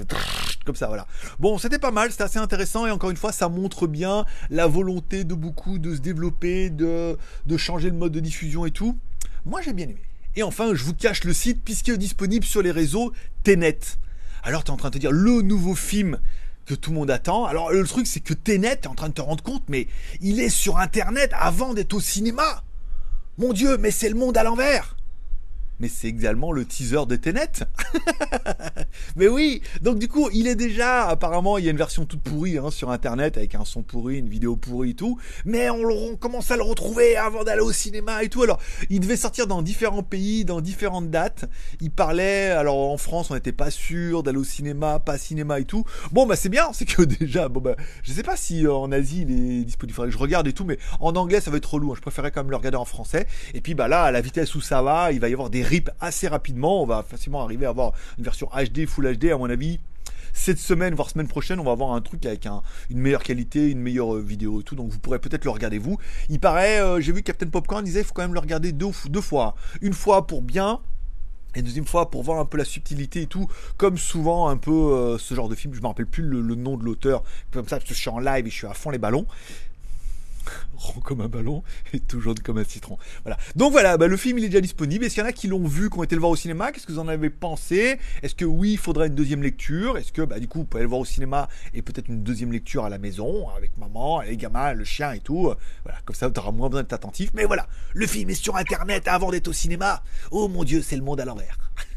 comme 0.65 0.75
ça, 0.75 0.87
voilà. 0.87 1.07
Bon, 1.39 1.57
c'était 1.57 1.79
pas 1.79 1.91
mal, 1.91 2.11
c'était 2.11 2.23
assez 2.23 2.39
intéressant 2.39 2.85
et 2.85 2.91
encore 2.91 3.09
une 3.09 3.17
fois, 3.17 3.31
ça 3.31 3.49
montre 3.49 3.87
bien 3.87 4.25
la 4.49 4.67
volonté 4.67 5.23
de 5.23 5.33
beaucoup 5.33 5.79
de 5.79 5.95
se 5.95 6.01
développer, 6.01 6.69
de, 6.69 7.17
de 7.45 7.57
changer 7.57 7.89
le 7.89 7.95
mode 7.95 8.11
de 8.11 8.19
diffusion 8.19 8.65
et 8.65 8.71
tout. 8.71 8.97
Moi, 9.45 9.61
j'ai 9.61 9.73
bien 9.73 9.85
aimé. 9.85 10.01
Et 10.35 10.43
enfin, 10.43 10.73
je 10.73 10.83
vous 10.83 10.93
cache 10.93 11.23
le 11.23 11.33
site 11.33 11.63
puisqu'il 11.63 11.95
est 11.95 11.97
disponible 11.97 12.45
sur 12.45 12.61
les 12.61 12.71
réseaux 12.71 13.11
Tenet. 13.43 13.79
Alors, 14.43 14.63
tu 14.63 14.69
es 14.69 14.73
en 14.73 14.77
train 14.77 14.89
de 14.89 14.93
te 14.93 14.99
dire 14.99 15.11
le 15.11 15.41
nouveau 15.41 15.75
film 15.75 16.19
que 16.65 16.73
tout 16.73 16.91
le 16.91 16.97
monde 16.97 17.11
attend. 17.11 17.45
Alors 17.45 17.71
le 17.71 17.85
truc 17.85 18.07
c'est 18.07 18.19
que 18.19 18.33
Tenet, 18.33 18.77
t'es 18.77 18.87
en 18.87 18.95
train 18.95 19.09
de 19.09 19.13
te 19.13 19.21
rendre 19.21 19.43
compte, 19.43 19.63
mais 19.67 19.87
il 20.21 20.39
est 20.39 20.49
sur 20.49 20.77
Internet 20.77 21.31
avant 21.33 21.73
d'être 21.73 21.93
au 21.93 21.99
cinéma. 21.99 22.63
Mon 23.37 23.53
Dieu, 23.53 23.77
mais 23.77 23.91
c'est 23.91 24.09
le 24.09 24.15
monde 24.15 24.37
à 24.37 24.43
l'envers 24.43 24.95
mais 25.81 25.89
c'est 25.89 26.07
également 26.07 26.51
le 26.51 26.63
teaser 26.63 27.07
de 27.07 27.15
Tenet. 27.15 27.63
mais 29.15 29.27
oui, 29.27 29.63
donc 29.81 29.97
du 29.97 30.07
coup, 30.07 30.29
il 30.31 30.47
est 30.47 30.55
déjà, 30.55 31.07
apparemment, 31.07 31.57
il 31.57 31.65
y 31.65 31.67
a 31.67 31.71
une 31.71 31.77
version 31.77 32.05
toute 32.05 32.21
pourrie 32.21 32.59
hein, 32.59 32.69
sur 32.69 32.91
Internet 32.91 33.35
avec 33.37 33.55
un 33.55 33.65
son 33.65 33.81
pourri, 33.81 34.19
une 34.19 34.29
vidéo 34.29 34.55
pourrie 34.55 34.91
et 34.91 34.93
tout, 34.93 35.17
mais 35.43 35.71
on, 35.71 36.15
commence 36.17 36.51
à 36.51 36.55
le 36.55 36.61
retrouver 36.61 37.17
avant 37.17 37.43
d'aller 37.43 37.61
au 37.61 37.71
cinéma 37.71 38.23
et 38.23 38.29
tout. 38.29 38.43
Alors, 38.43 38.59
il 38.91 38.99
devait 38.99 39.17
sortir 39.17 39.47
dans 39.47 39.63
différents 39.63 40.03
pays, 40.03 40.45
dans 40.45 40.61
différentes 40.61 41.09
dates. 41.09 41.45
Il 41.79 41.89
parlait, 41.89 42.51
alors 42.51 42.91
en 42.91 42.97
France, 42.97 43.31
on 43.31 43.33
n'était 43.33 43.51
pas 43.51 43.71
sûr 43.71 44.21
d'aller 44.21 44.37
au 44.37 44.43
cinéma, 44.43 44.99
pas 44.99 45.17
cinéma 45.17 45.59
et 45.59 45.65
tout. 45.65 45.83
Bon, 46.11 46.27
bah 46.27 46.35
c'est 46.35 46.49
bien, 46.49 46.69
c'est 46.73 46.85
que 46.85 47.01
déjà, 47.19 47.49
bon 47.49 47.59
bah, 47.59 47.75
je 48.03 48.11
sais 48.11 48.23
pas 48.23 48.37
si 48.37 48.67
euh, 48.67 48.73
en 48.73 48.91
Asie 48.91 49.25
il 49.27 49.31
est 49.31 49.65
disponible, 49.65 49.95
faudrait 49.95 50.09
que 50.09 50.13
je 50.15 50.19
regarde 50.21 50.47
et 50.47 50.53
tout, 50.53 50.65
mais 50.65 50.77
en 50.99 51.15
anglais 51.15 51.41
ça 51.41 51.49
va 51.49 51.57
être 51.57 51.73
relou. 51.73 51.91
Hein. 51.91 51.95
Je 51.95 52.01
préférais 52.01 52.29
quand 52.29 52.41
même 52.41 52.51
le 52.51 52.57
regarder 52.57 52.77
en 52.77 52.85
français. 52.85 53.25
Et 53.55 53.61
puis 53.61 53.73
bah 53.73 53.87
là, 53.87 54.03
à 54.03 54.11
la 54.11 54.21
vitesse 54.21 54.53
où 54.53 54.61
ça 54.61 54.83
va, 54.83 55.11
il 55.11 55.19
va 55.19 55.27
y 55.27 55.33
avoir 55.33 55.49
des 55.49 55.63
assez 55.99 56.27
rapidement. 56.27 56.81
On 56.81 56.85
va 56.85 57.03
facilement 57.03 57.43
arriver 57.43 57.65
à 57.65 57.69
avoir 57.69 57.93
une 58.17 58.23
version 58.23 58.49
HD, 58.53 58.85
Full 58.85 59.17
HD, 59.17 59.25
à 59.31 59.37
mon 59.37 59.49
avis. 59.49 59.79
Cette 60.33 60.59
semaine, 60.59 60.95
voire 60.95 61.09
semaine 61.09 61.27
prochaine, 61.27 61.59
on 61.59 61.63
va 61.63 61.71
avoir 61.71 61.91
un 61.91 62.01
truc 62.01 62.25
avec 62.25 62.47
une 62.89 62.99
meilleure 62.99 63.23
qualité, 63.23 63.69
une 63.69 63.81
meilleure 63.81 64.15
euh, 64.15 64.21
vidéo 64.21 64.61
et 64.61 64.63
tout. 64.63 64.75
Donc 64.75 64.89
vous 64.89 64.99
pourrez 64.99 65.19
peut-être 65.19 65.43
le 65.43 65.51
regarder 65.51 65.77
vous. 65.77 65.97
Il 66.29 66.39
paraît, 66.39 66.79
euh, 66.79 67.01
j'ai 67.01 67.11
vu 67.11 67.21
Captain 67.21 67.47
Popcorn 67.47 67.83
disait, 67.83 67.99
il 67.99 68.05
faut 68.05 68.13
quand 68.13 68.21
même 68.21 68.33
le 68.33 68.39
regarder 68.39 68.71
deux, 68.71 68.91
deux 69.09 69.21
fois. 69.21 69.55
Une 69.81 69.93
fois 69.93 70.27
pour 70.27 70.41
bien 70.41 70.79
et 71.53 71.61
deuxième 71.61 71.85
fois 71.85 72.09
pour 72.09 72.23
voir 72.23 72.39
un 72.39 72.45
peu 72.45 72.57
la 72.57 72.63
subtilité 72.63 73.23
et 73.23 73.27
tout, 73.27 73.45
comme 73.75 73.97
souvent 73.97 74.47
un 74.47 74.55
peu 74.55 74.71
euh, 74.71 75.17
ce 75.17 75.35
genre 75.35 75.49
de 75.49 75.55
film, 75.55 75.73
je 75.73 75.81
me 75.81 75.87
rappelle 75.87 76.05
plus 76.05 76.23
le, 76.23 76.41
le 76.41 76.55
nom 76.55 76.77
de 76.77 76.85
l'auteur, 76.85 77.23
comme 77.51 77.67
ça 77.67 77.75
parce 77.75 77.89
que 77.89 77.93
je 77.93 77.99
suis 77.99 78.09
en 78.09 78.19
live 78.19 78.47
et 78.47 78.49
je 78.49 78.55
suis 78.55 78.67
à 78.67 78.73
fond 78.73 78.89
les 78.89 78.97
ballons 78.97 79.25
rond 80.75 81.01
comme 81.01 81.21
un 81.21 81.27
ballon 81.27 81.63
et 81.93 81.99
toujours 81.99 82.35
comme 82.43 82.57
un 82.57 82.63
citron. 82.63 82.97
Voilà. 83.23 83.37
Donc 83.55 83.71
voilà, 83.71 83.97
bah, 83.97 84.07
le 84.07 84.17
film 84.17 84.37
il 84.37 84.45
est 84.45 84.49
déjà 84.49 84.61
disponible. 84.61 85.05
Est-ce 85.05 85.15
qu'il 85.15 85.23
y 85.23 85.25
en 85.25 85.29
a 85.29 85.33
qui 85.33 85.47
l'ont 85.47 85.67
vu, 85.67 85.89
qui 85.89 85.97
ont 85.97 86.03
été 86.03 86.15
le 86.15 86.21
voir 86.21 86.31
au 86.31 86.35
cinéma? 86.35 86.71
Qu'est-ce 86.71 86.87
que 86.87 86.91
vous 86.91 86.99
en 86.99 87.07
avez 87.07 87.29
pensé? 87.29 87.99
Est-ce 88.21 88.35
que 88.35 88.45
oui, 88.45 88.73
il 88.73 88.77
faudrait 88.77 89.07
une 89.07 89.15
deuxième 89.15 89.43
lecture? 89.43 89.97
Est-ce 89.97 90.11
que 90.11 90.21
bah, 90.21 90.39
du 90.39 90.47
coup, 90.47 90.59
vous 90.59 90.65
pouvez 90.65 90.83
le 90.83 90.89
voir 90.89 91.01
au 91.01 91.05
cinéma 91.05 91.47
et 91.73 91.81
peut-être 91.81 92.07
une 92.07 92.23
deuxième 92.23 92.51
lecture 92.51 92.85
à 92.85 92.89
la 92.89 92.97
maison 92.97 93.49
avec 93.49 93.77
maman, 93.77 94.21
les 94.21 94.37
gamins, 94.37 94.73
le 94.73 94.83
chien 94.83 95.13
et 95.13 95.19
tout 95.19 95.53
Voilà, 95.83 95.99
comme 96.05 96.15
ça, 96.15 96.29
tu 96.29 96.39
auras 96.39 96.51
moins 96.51 96.69
besoin 96.69 96.83
d'être 96.83 96.93
attentif. 96.93 97.31
Mais 97.33 97.45
voilà, 97.45 97.67
le 97.93 98.07
film 98.07 98.29
est 98.29 98.35
sur 98.35 98.55
Internet 98.55 99.07
avant 99.07 99.31
d'être 99.31 99.47
au 99.47 99.53
cinéma. 99.53 100.03
Oh 100.31 100.47
mon 100.47 100.63
Dieu, 100.63 100.81
c'est 100.81 100.95
le 100.95 101.03
monde 101.03 101.19
à 101.19 101.25
l'envers. 101.25 101.57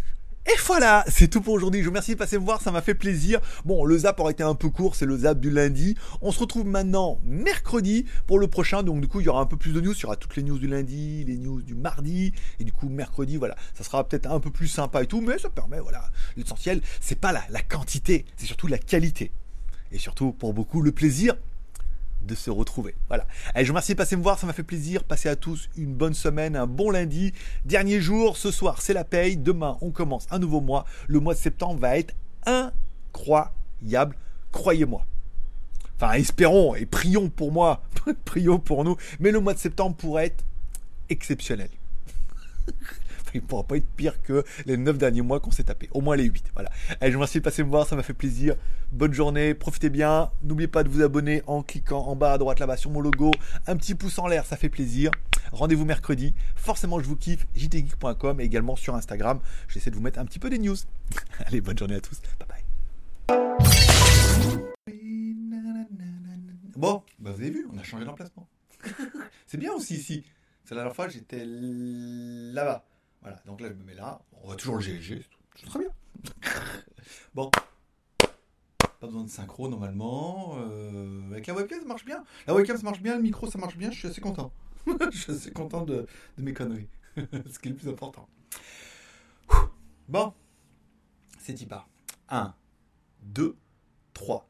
Et 0.46 0.56
voilà, 0.66 1.06
c'est 1.08 1.28
tout 1.28 1.40
pour 1.40 1.54
aujourd'hui. 1.54 1.80
Je 1.80 1.86
vous 1.86 1.90
remercie 1.90 2.12
de 2.12 2.18
passer 2.18 2.38
me 2.38 2.44
voir, 2.44 2.60
ça 2.60 2.70
m'a 2.70 2.82
fait 2.82 2.94
plaisir. 2.94 3.40
Bon, 3.64 3.86
le 3.86 3.96
zap 3.96 4.20
aurait 4.20 4.32
été 4.32 4.42
un 4.42 4.54
peu 4.54 4.68
court, 4.68 4.94
c'est 4.94 5.06
le 5.06 5.16
zap 5.16 5.40
du 5.40 5.50
lundi. 5.50 5.96
On 6.20 6.32
se 6.32 6.40
retrouve 6.40 6.66
maintenant 6.66 7.18
mercredi 7.24 8.04
pour 8.26 8.38
le 8.38 8.46
prochain. 8.46 8.82
Donc 8.82 9.00
du 9.00 9.08
coup, 9.08 9.20
il 9.20 9.26
y 9.26 9.28
aura 9.30 9.40
un 9.40 9.46
peu 9.46 9.56
plus 9.56 9.72
de 9.72 9.80
news. 9.80 9.94
Il 9.94 10.02
y 10.02 10.04
aura 10.04 10.16
toutes 10.16 10.36
les 10.36 10.42
news 10.42 10.58
du 10.58 10.66
lundi, 10.66 11.24
les 11.24 11.38
news 11.38 11.62
du 11.62 11.74
mardi. 11.74 12.34
Et 12.60 12.64
du 12.64 12.72
coup, 12.72 12.90
mercredi, 12.90 13.38
voilà, 13.38 13.56
ça 13.72 13.84
sera 13.84 14.06
peut-être 14.06 14.30
un 14.30 14.38
peu 14.38 14.50
plus 14.50 14.68
sympa 14.68 15.02
et 15.02 15.06
tout. 15.06 15.22
Mais 15.22 15.38
ça 15.38 15.48
permet, 15.48 15.80
voilà, 15.80 16.10
l'essentiel, 16.36 16.82
c'est 17.00 17.18
pas 17.18 17.32
la, 17.32 17.42
la 17.48 17.62
quantité, 17.62 18.26
c'est 18.36 18.46
surtout 18.46 18.66
la 18.66 18.78
qualité. 18.78 19.30
Et 19.92 19.98
surtout, 19.98 20.32
pour 20.32 20.52
beaucoup, 20.52 20.82
le 20.82 20.92
plaisir 20.92 21.36
de 22.26 22.34
se 22.34 22.50
retrouver. 22.50 22.94
Voilà. 23.08 23.26
Allez, 23.54 23.64
je 23.64 23.70
vous 23.70 23.74
remercie 23.74 23.92
de 23.92 23.98
passer 23.98 24.16
me 24.16 24.22
voir, 24.22 24.38
ça 24.38 24.46
m'a 24.46 24.52
fait 24.52 24.62
plaisir. 24.62 25.04
Passez 25.04 25.28
à 25.28 25.36
tous 25.36 25.68
une 25.76 25.94
bonne 25.94 26.14
semaine, 26.14 26.56
un 26.56 26.66
bon 26.66 26.90
lundi. 26.90 27.32
Dernier 27.64 28.00
jour, 28.00 28.36
ce 28.36 28.50
soir, 28.50 28.80
c'est 28.80 28.94
la 28.94 29.04
paye. 29.04 29.36
Demain, 29.36 29.78
on 29.80 29.90
commence 29.90 30.26
un 30.30 30.38
nouveau 30.38 30.60
mois. 30.60 30.84
Le 31.06 31.20
mois 31.20 31.34
de 31.34 31.38
septembre 31.38 31.80
va 31.80 31.98
être 31.98 32.14
incroyable, 32.46 34.16
croyez-moi. 34.52 35.04
Enfin, 35.96 36.12
espérons 36.14 36.74
et 36.74 36.86
prions 36.86 37.28
pour 37.28 37.52
moi, 37.52 37.82
prions 38.24 38.58
pour 38.58 38.84
nous. 38.84 38.96
Mais 39.20 39.30
le 39.30 39.40
mois 39.40 39.54
de 39.54 39.58
septembre 39.58 39.96
pourrait 39.96 40.26
être 40.26 40.44
exceptionnel. 41.08 41.70
il 43.34 43.42
ne 43.42 43.46
pourra 43.46 43.64
pas 43.64 43.76
être 43.76 43.86
pire 43.96 44.22
que 44.22 44.44
les 44.64 44.76
9 44.76 44.96
derniers 44.96 45.22
mois 45.22 45.40
qu'on 45.40 45.50
s'est 45.50 45.64
tapé. 45.64 45.88
Au 45.92 46.00
moins 46.00 46.16
les 46.16 46.24
8. 46.24 46.52
Voilà. 46.54 46.70
Allez, 47.00 47.10
je 47.10 47.16
vous 47.16 47.20
remercie 47.20 47.38
de 47.38 47.44
passer 47.44 47.64
me 47.64 47.68
voir, 47.68 47.86
ça 47.86 47.96
m'a 47.96 48.02
fait 48.02 48.14
plaisir. 48.14 48.54
Bonne 48.92 49.12
journée, 49.12 49.54
profitez 49.54 49.90
bien. 49.90 50.30
N'oubliez 50.42 50.68
pas 50.68 50.84
de 50.84 50.88
vous 50.88 51.02
abonner 51.02 51.42
en 51.46 51.62
cliquant 51.62 52.06
en 52.06 52.16
bas 52.16 52.32
à 52.32 52.38
droite 52.38 52.60
là-bas 52.60 52.76
sur 52.76 52.90
mon 52.90 53.00
logo. 53.00 53.32
Un 53.66 53.76
petit 53.76 53.94
pouce 53.94 54.18
en 54.18 54.26
l'air, 54.28 54.46
ça 54.46 54.56
fait 54.56 54.68
plaisir. 54.68 55.10
Rendez-vous 55.52 55.84
mercredi. 55.84 56.34
Forcément, 56.54 57.00
je 57.00 57.06
vous 57.06 57.16
kiffe. 57.16 57.46
jtgeek.com 57.54 58.40
et 58.40 58.44
également 58.44 58.76
sur 58.76 58.94
Instagram. 58.94 59.40
J'essaie 59.68 59.90
de 59.90 59.96
vous 59.96 60.02
mettre 60.02 60.18
un 60.18 60.24
petit 60.24 60.38
peu 60.38 60.48
des 60.48 60.58
news. 60.58 60.76
Allez, 61.46 61.60
bonne 61.60 61.78
journée 61.78 61.96
à 61.96 62.00
tous. 62.00 62.20
Bye 62.38 62.48
bye. 62.48 62.64
Bon, 66.76 67.02
bah 67.18 67.30
vous 67.30 67.40
avez 67.40 67.50
vu, 67.50 67.66
on 67.72 67.78
a 67.78 67.82
changé 67.82 68.04
d'emplacement. 68.04 68.48
C'est 69.46 69.58
bien 69.58 69.72
aussi 69.72 69.94
ici. 69.94 70.24
C'est 70.64 70.74
la 70.74 70.80
dernière 70.82 70.96
fois, 70.96 71.08
j'étais 71.08 71.44
là-bas. 71.44 72.84
Voilà, 73.24 73.40
donc 73.46 73.62
là, 73.62 73.68
je 73.68 73.72
me 73.72 73.84
mets 73.84 73.94
là. 73.94 74.20
On 74.32 74.46
voit 74.46 74.56
toujours 74.56 74.76
le 74.76 74.82
GLG, 74.82 75.24
c'est 75.56 75.66
très 75.66 75.78
bien. 75.78 75.88
bon. 77.34 77.50
Pas 79.00 79.06
besoin 79.06 79.24
de 79.24 79.30
synchro 79.30 79.66
normalement. 79.68 80.56
Euh, 80.58 81.30
avec 81.30 81.46
la 81.46 81.54
webcam, 81.54 81.80
ça 81.80 81.86
marche 81.86 82.04
bien. 82.04 82.22
La 82.46 82.54
webcam, 82.54 82.76
ça 82.76 82.82
marche 82.82 83.00
bien. 83.00 83.16
Le 83.16 83.22
micro, 83.22 83.50
ça 83.50 83.58
marche 83.58 83.78
bien. 83.78 83.90
Je 83.90 83.96
suis 83.96 84.08
assez 84.08 84.20
content. 84.20 84.52
je 85.10 85.18
suis 85.18 85.32
assez 85.32 85.50
content 85.50 85.84
de, 85.84 86.06
de 86.36 86.42
mes 86.42 86.52
conneries. 86.52 86.88
Ce 87.16 87.58
qui 87.58 87.68
est 87.68 87.70
le 87.70 87.76
plus 87.76 87.88
important. 87.88 88.28
Bon. 90.06 90.34
C'est 91.38 91.66
part. 91.66 91.88
1, 92.28 92.54
2, 93.22 93.56
3. 94.12 94.48